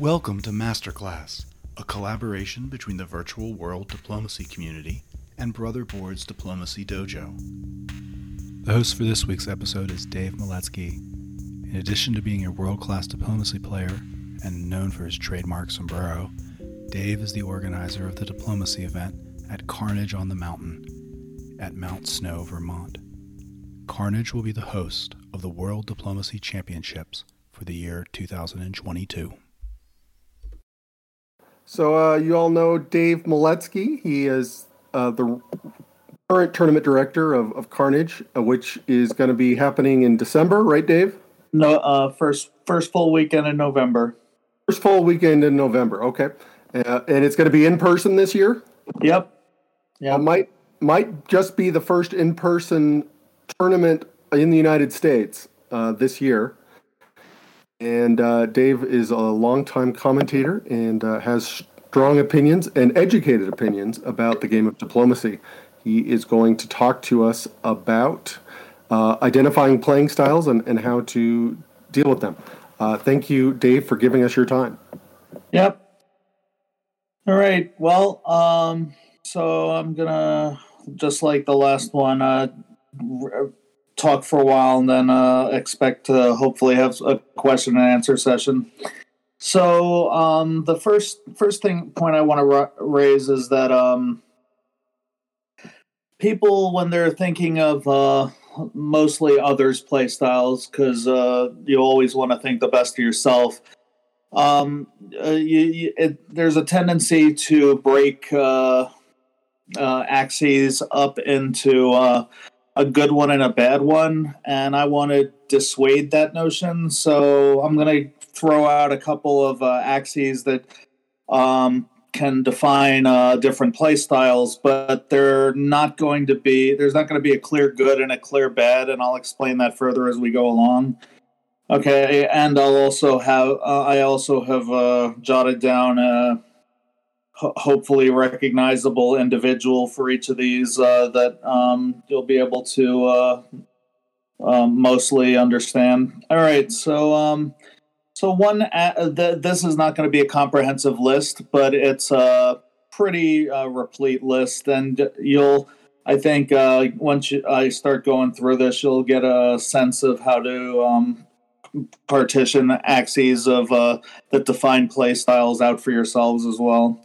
Welcome 0.00 0.40
to 0.42 0.50
Masterclass, 0.50 1.44
a 1.76 1.82
collaboration 1.82 2.68
between 2.68 2.98
the 2.98 3.04
virtual 3.04 3.52
world 3.54 3.88
diplomacy 3.88 4.44
community 4.44 5.02
and 5.36 5.52
Brother 5.52 5.84
Board's 5.84 6.24
Diplomacy 6.24 6.84
Dojo. 6.84 7.34
The 8.64 8.74
host 8.74 8.96
for 8.96 9.02
this 9.02 9.26
week's 9.26 9.48
episode 9.48 9.90
is 9.90 10.06
Dave 10.06 10.34
Maletsky. 10.34 10.98
In 11.68 11.74
addition 11.74 12.14
to 12.14 12.22
being 12.22 12.46
a 12.46 12.52
world 12.52 12.80
class 12.80 13.08
diplomacy 13.08 13.58
player 13.58 14.00
and 14.44 14.70
known 14.70 14.92
for 14.92 15.04
his 15.04 15.18
trademark 15.18 15.72
sombrero, 15.72 16.30
Dave 16.90 17.20
is 17.20 17.32
the 17.32 17.42
organizer 17.42 18.06
of 18.06 18.14
the 18.14 18.24
diplomacy 18.24 18.84
event 18.84 19.16
at 19.50 19.66
Carnage 19.66 20.14
on 20.14 20.28
the 20.28 20.36
Mountain 20.36 21.56
at 21.58 21.74
Mount 21.74 22.06
Snow, 22.06 22.44
Vermont. 22.44 22.98
Carnage 23.88 24.32
will 24.32 24.44
be 24.44 24.52
the 24.52 24.60
host 24.60 25.16
of 25.34 25.42
the 25.42 25.48
World 25.48 25.86
Diplomacy 25.86 26.38
Championships 26.38 27.24
for 27.50 27.64
the 27.64 27.74
year 27.74 28.06
2022. 28.12 29.32
So 31.70 31.98
uh, 31.98 32.16
you 32.16 32.34
all 32.34 32.48
know 32.48 32.78
Dave 32.78 33.24
Maletsky. 33.24 34.00
He 34.00 34.26
is 34.26 34.64
uh, 34.94 35.10
the 35.10 35.38
current 36.30 36.54
tournament 36.54 36.82
director 36.82 37.34
of, 37.34 37.52
of 37.52 37.68
Carnage, 37.68 38.24
uh, 38.34 38.40
which 38.40 38.78
is 38.86 39.12
going 39.12 39.28
to 39.28 39.34
be 39.34 39.54
happening 39.56 40.02
in 40.02 40.16
December, 40.16 40.64
right, 40.64 40.86
Dave? 40.86 41.16
No, 41.52 41.76
uh, 41.76 42.10
first 42.10 42.52
first 42.66 42.90
full 42.90 43.12
weekend 43.12 43.46
in 43.46 43.58
November. 43.58 44.16
First 44.66 44.80
full 44.80 45.04
weekend 45.04 45.44
in 45.44 45.56
November. 45.56 46.02
Okay, 46.04 46.30
uh, 46.72 47.00
and 47.06 47.22
it's 47.22 47.36
going 47.36 47.44
to 47.44 47.50
be 47.50 47.66
in 47.66 47.76
person 47.76 48.16
this 48.16 48.34
year. 48.34 48.62
Yep. 49.02 49.30
Yeah, 50.00 50.16
might 50.16 50.48
might 50.80 51.28
just 51.28 51.54
be 51.54 51.68
the 51.68 51.82
first 51.82 52.14
in 52.14 52.34
person 52.34 53.06
tournament 53.60 54.06
in 54.32 54.48
the 54.48 54.56
United 54.56 54.90
States 54.90 55.48
uh, 55.70 55.92
this 55.92 56.22
year. 56.22 56.56
And 57.80 58.20
uh, 58.20 58.46
Dave 58.46 58.82
is 58.82 59.10
a 59.10 59.16
longtime 59.16 59.92
commentator 59.92 60.64
and 60.68 61.04
uh, 61.04 61.20
has 61.20 61.62
strong 61.88 62.18
opinions 62.18 62.66
and 62.74 62.96
educated 62.98 63.48
opinions 63.48 64.00
about 64.04 64.40
the 64.40 64.48
game 64.48 64.66
of 64.66 64.78
diplomacy. 64.78 65.38
He 65.84 66.00
is 66.00 66.24
going 66.24 66.56
to 66.56 66.68
talk 66.68 67.02
to 67.02 67.24
us 67.24 67.46
about 67.62 68.38
uh, 68.90 69.16
identifying 69.22 69.80
playing 69.80 70.08
styles 70.08 70.48
and, 70.48 70.66
and 70.66 70.80
how 70.80 71.02
to 71.02 71.56
deal 71.92 72.08
with 72.08 72.20
them. 72.20 72.36
Uh, 72.80 72.96
thank 72.96 73.30
you, 73.30 73.54
Dave, 73.54 73.86
for 73.86 73.96
giving 73.96 74.24
us 74.24 74.34
your 74.34 74.46
time. 74.46 74.78
Yep. 75.52 75.80
All 77.28 77.34
right. 77.34 77.72
Well, 77.78 78.22
um, 78.26 78.92
so 79.22 79.70
I'm 79.70 79.94
going 79.94 80.08
to, 80.08 80.58
just 80.96 81.22
like 81.22 81.46
the 81.46 81.56
last 81.56 81.94
one, 81.94 82.22
uh, 82.22 82.48
talk 83.98 84.24
for 84.24 84.40
a 84.40 84.44
while 84.44 84.78
and 84.78 84.88
then 84.88 85.10
uh, 85.10 85.48
expect 85.52 86.06
to 86.06 86.34
hopefully 86.34 86.74
have 86.74 87.00
a 87.02 87.18
question 87.36 87.76
and 87.76 87.84
answer 87.84 88.16
session. 88.16 88.70
So 89.38 90.10
um, 90.10 90.64
the 90.64 90.76
first 90.76 91.20
first 91.36 91.62
thing 91.62 91.90
point 91.94 92.16
I 92.16 92.22
want 92.22 92.38
to 92.38 92.44
ra- 92.44 92.70
raise 92.78 93.28
is 93.28 93.48
that 93.50 93.70
um, 93.70 94.22
people 96.18 96.74
when 96.74 96.90
they're 96.90 97.10
thinking 97.10 97.60
of 97.60 97.86
uh, 97.86 98.30
mostly 98.74 99.38
others 99.38 99.80
play 99.80 100.08
styles 100.08 100.66
because 100.66 101.06
uh, 101.06 101.50
you 101.64 101.78
always 101.78 102.14
want 102.14 102.32
to 102.32 102.38
think 102.38 102.60
the 102.60 102.68
best 102.68 102.94
of 102.94 103.04
yourself. 103.04 103.60
Um, 104.32 104.88
uh, 105.24 105.30
you, 105.30 105.60
you, 105.60 105.92
it, 105.96 106.34
there's 106.34 106.56
a 106.56 106.64
tendency 106.64 107.32
to 107.32 107.78
break 107.78 108.30
uh, 108.32 108.88
uh, 109.76 110.04
axes 110.08 110.82
up 110.90 111.18
into 111.18 111.92
uh, 111.92 112.26
a 112.78 112.84
good 112.84 113.10
one 113.10 113.32
and 113.32 113.42
a 113.42 113.48
bad 113.48 113.82
one, 113.82 114.36
and 114.44 114.76
I 114.76 114.84
want 114.84 115.10
to 115.10 115.32
dissuade 115.48 116.12
that 116.12 116.32
notion. 116.32 116.90
So 116.90 117.60
I'm 117.60 117.74
going 117.74 118.04
to 118.04 118.10
throw 118.20 118.66
out 118.66 118.92
a 118.92 118.96
couple 118.96 119.44
of 119.44 119.60
uh, 119.62 119.82
axes 119.84 120.44
that 120.44 120.64
um, 121.28 121.88
can 122.12 122.44
define 122.44 123.04
uh, 123.04 123.34
different 123.34 123.74
play 123.74 123.96
styles, 123.96 124.58
but 124.58 125.10
they're 125.10 125.52
not 125.54 125.96
going 125.96 126.26
to 126.26 126.36
be. 126.36 126.72
There's 126.72 126.94
not 126.94 127.08
going 127.08 127.18
to 127.18 127.22
be 127.22 127.32
a 127.32 127.38
clear 127.38 127.68
good 127.68 128.00
and 128.00 128.12
a 128.12 128.18
clear 128.18 128.48
bad, 128.48 128.88
and 128.88 129.02
I'll 129.02 129.16
explain 129.16 129.58
that 129.58 129.76
further 129.76 130.08
as 130.08 130.16
we 130.16 130.30
go 130.30 130.46
along. 130.46 130.98
Okay, 131.68 132.28
and 132.28 132.56
I'll 132.60 132.76
also 132.76 133.18
have. 133.18 133.58
Uh, 133.60 133.82
I 133.82 134.02
also 134.02 134.44
have 134.44 134.70
uh, 134.70 135.14
jotted 135.20 135.58
down 135.58 135.98
hopefully 137.38 138.10
recognizable 138.10 139.16
individual 139.16 139.86
for 139.86 140.10
each 140.10 140.28
of 140.28 140.36
these 140.36 140.78
uh, 140.78 141.08
that 141.08 141.38
um, 141.44 142.02
you'll 142.08 142.26
be 142.26 142.38
able 142.38 142.62
to 142.64 143.06
uh, 143.06 143.42
um, 144.44 144.80
mostly 144.80 145.36
understand. 145.36 146.24
All 146.30 146.36
right, 146.36 146.70
so 146.72 147.14
um, 147.14 147.54
so 148.14 148.32
one 148.32 148.62
uh, 148.62 149.10
th- 149.14 149.40
this 149.40 149.64
is 149.64 149.76
not 149.76 149.94
going 149.94 150.06
to 150.06 150.10
be 150.10 150.20
a 150.20 150.26
comprehensive 150.26 150.98
list, 150.98 151.50
but 151.52 151.74
it's 151.74 152.10
a 152.10 152.60
pretty 152.90 153.48
uh, 153.48 153.66
replete 153.66 154.22
list, 154.22 154.68
and 154.68 155.10
you'll. 155.20 155.68
I 156.06 156.16
think 156.16 156.52
uh, 156.52 156.86
once 156.96 157.30
you, 157.30 157.46
I 157.46 157.68
start 157.68 158.02
going 158.02 158.32
through 158.32 158.56
this, 158.56 158.82
you'll 158.82 159.02
get 159.02 159.24
a 159.24 159.58
sense 159.58 160.02
of 160.02 160.20
how 160.20 160.40
to 160.40 160.82
um, 160.82 161.26
partition 162.06 162.70
axes 162.82 163.46
of 163.46 163.70
uh, 163.70 163.98
that 164.30 164.46
define 164.46 164.88
play 164.88 165.12
styles 165.12 165.60
out 165.60 165.82
for 165.82 165.90
yourselves 165.90 166.46
as 166.46 166.58
well. 166.58 166.98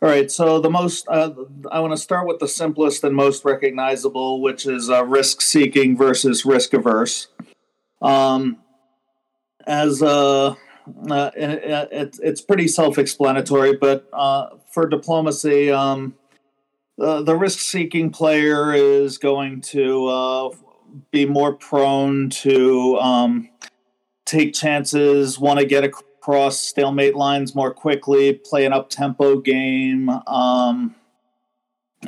All 0.00 0.08
right, 0.08 0.30
so 0.30 0.60
the 0.60 0.70
most 0.70 1.08
uh, 1.08 1.32
I 1.72 1.80
want 1.80 1.92
to 1.92 1.96
start 1.96 2.28
with 2.28 2.38
the 2.38 2.46
simplest 2.46 3.02
and 3.02 3.16
most 3.16 3.44
recognizable, 3.44 4.40
which 4.40 4.64
is 4.64 4.88
uh, 4.88 5.04
risk 5.04 5.40
seeking 5.40 5.96
versus 5.96 6.44
risk 6.44 6.72
averse. 6.72 7.26
Um, 8.00 8.58
as 9.66 10.00
uh, 10.00 10.54
uh 11.10 11.30
it, 11.36 11.90
it, 11.90 12.18
it's 12.22 12.40
pretty 12.40 12.68
self 12.68 12.96
explanatory, 12.96 13.76
but 13.76 14.08
uh, 14.12 14.50
for 14.72 14.86
diplomacy, 14.86 15.72
um, 15.72 16.14
the 16.96 17.36
risk 17.36 17.58
seeking 17.58 18.10
player 18.10 18.72
is 18.72 19.18
going 19.18 19.62
to 19.62 20.06
uh, 20.06 20.50
be 21.10 21.26
more 21.26 21.54
prone 21.54 22.30
to 22.30 22.96
um, 22.98 23.48
take 24.24 24.54
chances, 24.54 25.40
want 25.40 25.58
to 25.58 25.66
get 25.66 25.82
a 25.82 25.90
cross 26.28 26.60
stalemate 26.60 27.16
lines 27.16 27.54
more 27.54 27.72
quickly, 27.72 28.34
play 28.34 28.66
an 28.66 28.72
up 28.74 28.90
tempo 28.90 29.40
game, 29.40 30.10
um, 30.26 30.94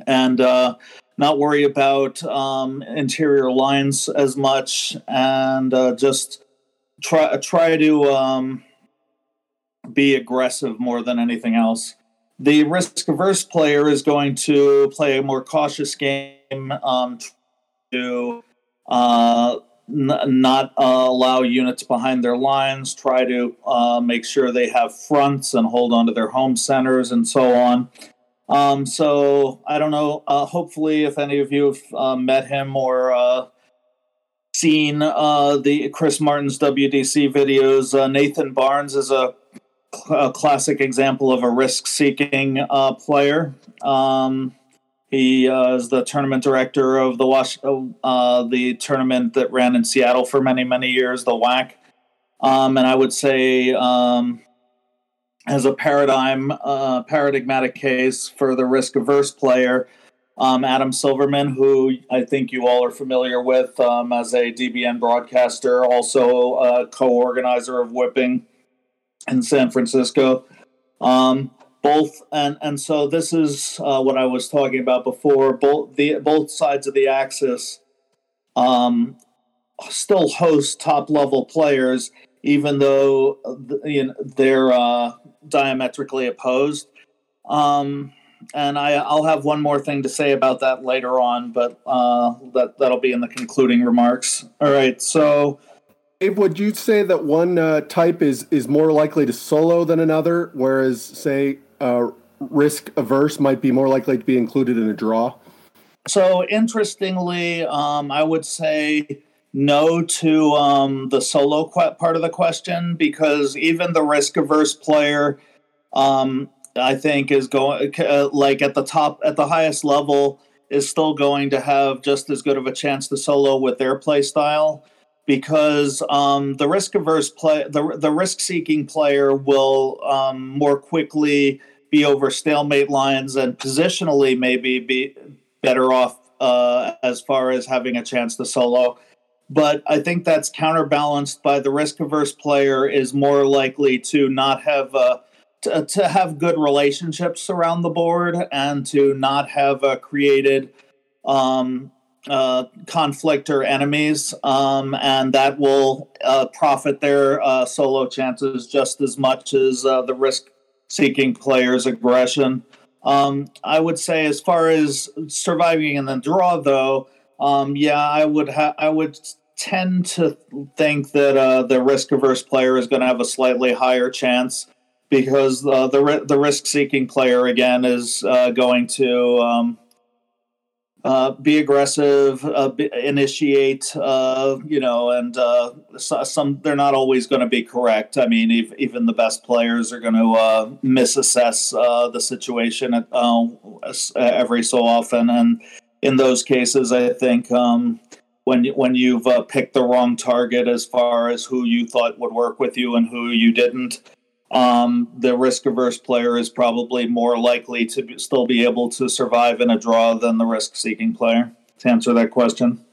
and 0.07 0.43
uh, 0.43 0.75
not 1.17 1.39
worry 1.39 1.65
about 1.65 2.23
um, 2.25 2.83
interior 2.83 3.51
lines 3.51 4.11
as 4.11 4.37
much, 4.37 4.95
and 5.09 5.73
uh, 5.73 5.95
just 5.95 6.45
try 7.03 7.35
try 7.39 7.79
to 7.79 8.05
um, 8.11 8.63
be 9.91 10.15
aggressive 10.17 10.79
more 10.79 11.03
than 11.03 11.19
anything 11.19 11.55
else. 11.55 11.95
The 12.39 12.65
risk 12.65 13.09
averse 13.09 13.43
player 13.43 13.89
is 13.89 14.03
going 14.03 14.35
to 14.35 14.93
play 14.95 15.17
a 15.17 15.23
more 15.23 15.43
cautious 15.43 15.95
game 15.95 16.73
um, 16.83 17.21
to 17.91 18.45
uh, 18.87 19.57
n- 19.91 20.41
not 20.41 20.73
uh, 20.79 21.07
allow 21.09 21.43
units 21.43 21.83
behind 21.83 22.25
their 22.25 22.37
lines, 22.37 22.95
try 22.95 23.25
to 23.25 23.57
uh, 23.67 24.01
make 24.01 24.25
sure 24.25 24.51
they 24.51 24.69
have 24.69 24.99
fronts 24.99 25.55
and 25.55 25.67
hold 25.67 25.93
on 25.93 26.07
to 26.07 26.13
their 26.13 26.29
home 26.29 26.57
centers 26.57 27.13
and 27.13 27.27
so 27.27 27.55
on. 27.55 27.89
Um, 28.49 28.85
so 28.85 29.61
I 29.67 29.79
don't 29.79 29.91
know. 29.91 30.25
Uh, 30.27 30.45
hopefully, 30.47 31.05
if 31.05 31.19
any 31.19 31.39
of 31.39 31.53
you 31.53 31.67
have 31.67 31.81
uh, 31.95 32.17
met 32.17 32.49
him 32.49 32.77
or 32.77 33.13
uh, 33.13 33.47
seen 34.55 35.03
uh, 35.03 35.57
the 35.57 35.89
Chris 35.91 36.21
Martin's 36.21 36.59
WDC 36.59 37.33
videos, 37.33 38.11
Nathan 38.11 38.53
Barnes 38.53 38.97
is 38.97 39.11
a, 39.11 39.35
a, 40.11 40.33
classic 40.33 40.81
example 40.81 41.33
of 41.33 41.45
a 41.45 41.51
risk-seeking 41.51 42.67
player. 42.99 43.55
Um, 43.83 44.57
he 45.11 45.49
uh, 45.49 45.75
is 45.75 45.89
the 45.89 46.05
tournament 46.05 46.43
director 46.43 46.99
of 46.99 47.19
the 47.19 47.27
Wash, 47.27 47.59
uh, 47.65 48.45
the 48.45 48.75
tournament 48.75 49.35
that 49.35 49.51
ran 49.51 49.75
in 49.75 49.85
Seattle 49.85 50.25
for 50.25 50.41
many 50.41 50.65
many 50.65 50.89
years, 50.89 51.25
the 51.25 51.33
WAC. 51.33 51.73
Um, 52.41 52.79
and 52.79 52.87
I 52.87 52.95
would 52.95 53.13
say, 53.13 53.75
um, 53.75 54.41
as 55.47 55.65
a 55.65 55.73
paradigm 55.73 56.53
uh, 56.53 57.03
paradigmatic 57.03 57.75
case 57.75 58.29
for 58.29 58.55
the 58.55 58.65
risk 58.65 58.97
averse 58.97 59.33
player, 59.33 59.89
um, 60.39 60.65
Adam 60.65 60.93
Silverman, 60.93 61.55
who 61.55 61.97
I 62.11 62.25
think 62.25 62.53
you 62.53 62.67
all 62.67 62.85
are 62.85 62.91
familiar 62.91 63.43
with 63.43 63.79
um, 63.81 64.13
as 64.13 64.33
a 64.33 64.53
DBN 64.53 65.01
broadcaster, 65.01 65.85
also 65.85 66.55
a 66.55 66.87
co-organizer 66.87 67.81
of 67.81 67.93
Whipping 67.93 68.47
in 69.29 69.43
San 69.43 69.71
Francisco. 69.71 70.47
Um, 71.01 71.51
both 71.83 72.23
and 72.33 72.57
and 72.61 72.79
so 72.81 73.07
this 73.07 73.33
is 73.33 73.81
uh, 73.83 74.03
what 74.03 74.19
I 74.19 74.27
was 74.27 74.49
talking 74.49 74.81
about 74.81 75.05
before. 75.05 75.53
Both 75.53 75.97
the 75.97 76.15
both 76.17 76.51
sides 76.51 76.87
of 76.87 76.95
the 76.95 77.09
axis 77.09 77.81
um, 78.57 79.17
still 79.89 80.29
host 80.29 80.81
top 80.81 81.09
level 81.11 81.47
players, 81.47 82.11
even 82.43 82.79
though 82.79 83.39
you 83.85 84.07
know, 84.07 84.15
they're 84.19 84.73
uh, 84.73 85.13
diametrically 85.49 86.27
opposed. 86.27 86.89
Um, 87.49 88.13
and 88.55 88.79
I, 88.79 88.93
I'll 88.93 89.25
have 89.25 89.45
one 89.45 89.61
more 89.61 89.79
thing 89.79 90.03
to 90.03 90.09
say 90.09 90.33
about 90.33 90.61
that 90.61 90.85
later 90.85 91.21
on, 91.21 91.53
but 91.53 91.81
uh, 91.87 92.35
that 92.55 92.79
that'll 92.79 93.01
be 93.01 93.13
in 93.13 93.21
the 93.21 93.29
concluding 93.29 93.83
remarks. 93.83 94.47
All 94.61 94.71
right, 94.71 95.01
so 95.01 95.61
Dave, 96.21 96.37
would 96.39 96.59
you 96.59 96.75
say 96.75 97.03
that 97.03 97.25
one 97.25 97.59
uh, 97.59 97.81
type 97.83 98.23
is 98.23 98.47
is 98.51 98.69
more 98.69 98.93
likely 98.93 99.27
to 99.27 99.33
solo 99.33 99.85
than 99.85 100.01
another, 100.01 100.51
whereas 100.55 101.03
say 101.03 101.59
uh, 101.81 102.11
risk 102.39 102.91
averse 102.97 103.39
might 103.39 103.61
be 103.61 103.71
more 103.71 103.89
likely 103.89 104.19
to 104.19 104.25
be 104.25 104.39
included 104.39 104.77
in 104.77 104.89
a 104.89 104.95
draw? 104.95 105.35
So 106.09 106.45
interestingly, 106.47 107.65
um, 107.65 108.11
I 108.11 108.23
would 108.23 108.45
say 108.45 109.23
no 109.53 110.03
to 110.03 110.53
um, 110.53 111.09
the 111.09 111.21
solo 111.21 111.67
part 111.67 112.17
of 112.17 112.23
the 112.23 112.31
question 112.31 112.95
because 112.95 113.57
even 113.57 113.93
the 113.93 114.03
risk 114.03 114.37
averse 114.37 114.75
player, 114.75 115.39
um, 115.93 116.49
I 116.77 116.95
think, 116.95 117.31
is 117.31 117.49
going 117.49 117.93
uh, 117.99 118.29
like 118.33 118.63
at 118.63 118.75
the 118.75 118.85
top, 118.85 119.21
at 119.25 119.37
the 119.37 119.49
highest 119.49 119.85
level, 119.85 120.41
is 120.71 120.89
still 120.89 121.15
going 121.15 121.51
to 121.51 121.61
have 121.61 122.01
just 122.01 122.31
as 122.31 122.43
good 122.43 122.57
of 122.57 122.67
a 122.67 122.73
chance 122.73 123.09
to 123.09 123.17
solo 123.17 123.57
with 123.57 123.79
their 123.79 123.97
play 123.97 124.23
style 124.23 124.85
because 125.27 126.03
um, 126.11 126.55
the 126.55 126.69
risk 126.69 126.95
averse 126.95 127.29
play, 127.31 127.65
the, 127.69 127.97
the 127.97 128.11
risk 128.11 128.41
seeking 128.41 128.87
player 128.87 129.35
will 129.35 130.03
um, 130.05 130.49
more 130.49 130.79
quickly 130.79 131.61
be 131.91 132.05
over 132.05 132.31
stalemate 132.31 132.89
lines 132.89 133.37
and 133.37 133.59
positionally 133.59 134.39
maybe 134.39 134.79
be 134.79 135.15
better 135.63 135.93
off 135.93 136.19
uh, 136.41 136.93
as 137.03 137.21
far 137.21 137.51
as 137.51 137.67
having 137.67 137.97
a 137.97 138.05
chance 138.05 138.37
to 138.37 138.45
solo. 138.45 138.99
But 139.49 139.83
I 139.87 139.99
think 139.99 140.25
that's 140.25 140.49
counterbalanced 140.49 141.43
by 141.43 141.59
the 141.59 141.71
risk 141.71 141.99
averse 141.99 142.33
player 142.33 142.89
is 142.89 143.13
more 143.13 143.45
likely 143.45 143.99
to 143.99 144.29
not 144.29 144.63
have 144.63 144.95
uh, 144.95 145.19
to, 145.63 145.85
to, 145.85 146.09
have 146.09 146.39
good 146.39 146.57
relationships 146.57 147.51
around 147.51 147.83
the 147.83 147.91
board 147.91 148.37
and 148.53 148.87
to 148.87 149.13
not 149.15 149.51
have 149.51 149.85
uh, 149.85 149.97
created 149.97 150.73
um, 151.25 151.91
uh, 152.29 152.65
conflict 152.87 153.51
or 153.51 153.63
enemies, 153.63 154.35
um, 154.45 154.95
and 154.95 155.33
that 155.33 155.59
will 155.59 156.11
uh, 156.25 156.47
profit 156.47 157.01
their 157.01 157.43
uh, 157.43 157.65
solo 157.65 158.07
chances 158.07 158.67
just 158.67 159.01
as 159.01 159.19
much 159.19 159.55
as 159.55 159.85
uh, 159.85 160.03
the 160.03 160.15
risk-seeking 160.91 161.35
player's 161.35 161.87
aggression. 161.87 162.63
Um, 163.03 163.49
I 163.65 163.81
would 163.81 163.99
say, 163.99 164.27
as 164.27 164.41
far 164.41 164.69
as 164.69 165.09
surviving 165.29 165.97
in 165.97 166.05
the 166.05 166.17
draw, 166.17 166.59
though, 166.59 167.09
um, 167.39 167.77
yeah, 167.77 167.99
I 167.99 168.25
would 168.25 168.51
ha- 168.51 168.75
I 168.79 168.91
would 168.91 169.19
tend 169.57 170.07
to 170.07 170.37
think 170.77 171.13
that 171.13 171.37
uh, 171.37 171.63
the 171.63 171.83
risk 171.83 172.13
averse 172.13 172.43
player 172.43 172.77
is 172.77 172.87
going 172.87 173.01
to 173.01 173.07
have 173.07 173.21
a 173.21 173.25
slightly 173.25 173.73
higher 173.73 174.11
chance 174.11 174.67
because 175.09 175.67
uh, 175.67 175.87
the 175.87 176.25
the 176.27 176.39
risk 176.39 176.67
seeking 176.67 177.07
player 177.07 177.47
again 177.47 177.85
is 177.85 178.23
uh, 178.25 178.51
going 178.51 178.87
to 178.87 179.39
um, 179.39 179.79
uh, 181.05 181.33
be 181.33 181.59
aggressive, 181.59 182.45
uh, 182.45 182.69
be, 182.69 182.91
initiate, 182.93 183.95
uh, 183.97 184.59
you 184.67 184.81
know, 184.81 185.11
and 185.11 185.37
some 185.99 186.61
they're 186.63 186.77
not 186.77 186.95
always 186.95 187.27
going 187.27 187.41
to 187.41 187.47
be 187.47 187.63
correct. 187.63 188.19
I 188.19 188.27
mean, 188.27 188.51
if, 188.51 188.73
even 188.79 189.07
the 189.07 189.13
best 189.13 189.45
players 189.45 189.93
are 189.93 190.01
going 190.01 190.15
to 190.15 190.79
misassess 190.83 191.71
the 191.71 192.21
situation 192.21 192.95
at, 192.95 193.07
every 194.17 194.63
so 194.63 194.85
often, 194.85 195.31
and 195.31 195.63
in 196.03 196.17
those 196.17 196.43
cases, 196.43 196.93
I 196.93 197.13
think. 197.13 197.51
Um, 197.51 198.01
when 198.45 198.65
when 198.69 198.95
you've 198.95 199.27
uh, 199.27 199.43
picked 199.43 199.75
the 199.75 199.85
wrong 199.85 200.17
target 200.17 200.67
as 200.67 200.85
far 200.85 201.29
as 201.29 201.45
who 201.45 201.65
you 201.65 201.87
thought 201.87 202.19
would 202.19 202.33
work 202.33 202.59
with 202.59 202.77
you 202.77 202.97
and 202.97 203.09
who 203.09 203.29
you 203.29 203.53
didn't. 203.53 204.01
Um, 204.51 205.09
the 205.17 205.37
risk 205.37 205.67
averse 205.67 205.99
player 205.99 206.37
is 206.37 206.51
probably 206.51 207.07
more 207.07 207.39
likely 207.39 207.87
to 207.87 208.03
be, 208.03 208.19
still 208.19 208.47
be 208.47 208.65
able 208.65 208.89
to 208.91 209.09
survive 209.09 209.61
in 209.61 209.71
a 209.71 209.79
draw 209.79 210.15
than 210.15 210.39
the 210.39 210.45
risk 210.45 210.75
seeking 210.75 211.15
player. 211.15 211.53
To 211.79 211.89
answer 211.89 212.13
that 212.13 212.31
question. 212.31 212.85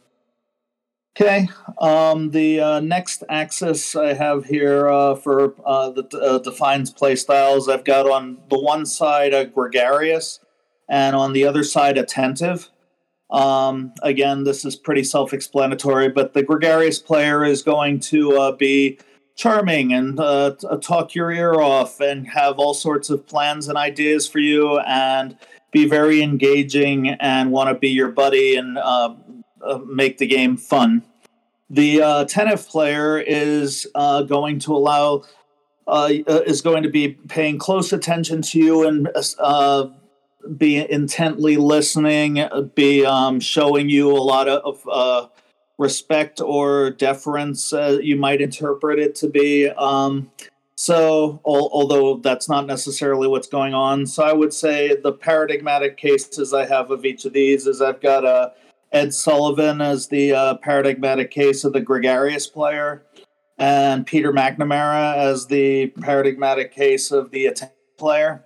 Okay, 1.20 1.50
um, 1.82 2.30
the 2.30 2.60
uh, 2.60 2.80
next 2.80 3.24
axis 3.28 3.96
I 3.96 4.14
have 4.14 4.46
here 4.46 4.88
uh, 4.88 5.16
for 5.16 5.56
uh, 5.66 5.90
the 5.90 6.08
uh, 6.16 6.38
defines 6.38 6.92
play 6.92 7.16
styles, 7.16 7.68
I've 7.68 7.84
got 7.84 8.08
on 8.08 8.38
the 8.52 8.60
one 8.60 8.86
side 8.86 9.34
a 9.34 9.46
gregarious 9.46 10.40
and 10.88 11.16
on 11.16 11.34
the 11.34 11.44
other 11.44 11.64
side 11.64 11.98
attentive. 11.98 12.70
Um, 13.32 13.94
again, 14.04 14.44
this 14.44 14.64
is 14.64 14.76
pretty 14.76 15.04
self 15.04 15.34
explanatory, 15.34 16.10
but 16.10 16.34
the 16.34 16.44
gregarious 16.44 17.00
player 17.00 17.44
is 17.44 17.64
going 17.64 18.00
to 18.02 18.38
uh, 18.38 18.52
be 18.52 19.00
charming 19.38 19.94
and 19.94 20.20
uh, 20.20 20.52
talk 20.82 21.16
your 21.16 21.32
ear 21.32 21.54
off 21.54 22.02
and 22.02 22.28
have 22.28 22.58
all 22.58 22.74
sorts 22.74 23.10
of 23.10 23.26
plans 23.26 23.68
and 23.68 23.78
ideas 23.78 24.28
for 24.28 24.40
you 24.40 24.80
and 24.80 25.38
be 25.72 25.88
very 25.88 26.22
engaging 26.22 27.10
and 27.10 27.52
want 27.52 27.70
to 27.70 27.76
be 27.76 27.90
your 27.90 28.10
buddy 28.10 28.56
and 28.56 28.78
uh, 28.78 29.14
uh 29.62 29.78
make 29.86 30.18
the 30.18 30.26
game 30.26 30.58
fun. 30.58 31.04
The 31.70 32.02
uh, 32.02 32.26
player 32.58 33.20
is 33.20 33.88
uh, 33.94 34.24
going 34.24 34.60
to 34.60 34.76
allow. 34.76 35.24
is 35.88 36.62
going 36.62 36.84
to 36.84 36.90
be 36.90 37.10
paying 37.28 37.58
close 37.60 37.94
attention 37.94 38.42
to 38.42 38.60
you 38.60 38.88
and 38.88 39.08
be 40.58 40.90
intently 40.90 41.58
listening, 41.58 42.48
be 42.76 43.06
um, 43.06 43.40
showing 43.40 43.90
you 43.90 44.12
a 44.12 44.24
lot 44.34 44.48
of 44.48 44.82
uh, 44.90 45.28
respect 45.78 46.42
or 46.42 46.92
deference, 46.92 47.72
uh, 47.74 48.00
you 48.02 48.16
might 48.16 48.42
interpret 48.42 49.00
it 49.00 49.16
to 49.16 49.30
be. 49.30 49.70
Um, 49.70 50.32
so, 50.76 51.42
al- 51.46 51.70
although 51.72 52.18
that's 52.18 52.48
not 52.48 52.68
necessarily 52.68 53.28
what's 53.28 53.48
going 53.48 53.74
on, 53.74 54.06
so 54.06 54.24
I 54.24 54.34
would 54.34 54.54
say 54.54 54.96
the 54.96 55.12
paradigmatic 55.12 55.98
cases 55.98 56.54
I 56.54 56.66
have 56.66 56.92
of 56.92 57.06
each 57.06 57.26
of 57.26 57.34
these 57.34 57.66
is 57.68 57.82
I've 57.82 58.02
got 58.02 58.26
uh, 58.26 58.52
Ed 58.92 59.14
Sullivan 59.14 59.82
as 59.82 60.08
the 60.08 60.34
uh, 60.34 60.56
paradigmatic 60.56 61.32
case 61.32 61.64
of 61.64 61.74
the 61.74 61.82
gregarious 61.82 62.48
player, 62.48 63.04
and 63.58 64.06
Peter 64.06 64.32
McNamara 64.32 65.18
as 65.18 65.48
the 65.48 65.88
paradigmatic 66.02 66.72
case 66.72 67.12
of 67.12 67.32
the 67.32 67.48
attentive 67.48 67.98
player. 67.98 68.44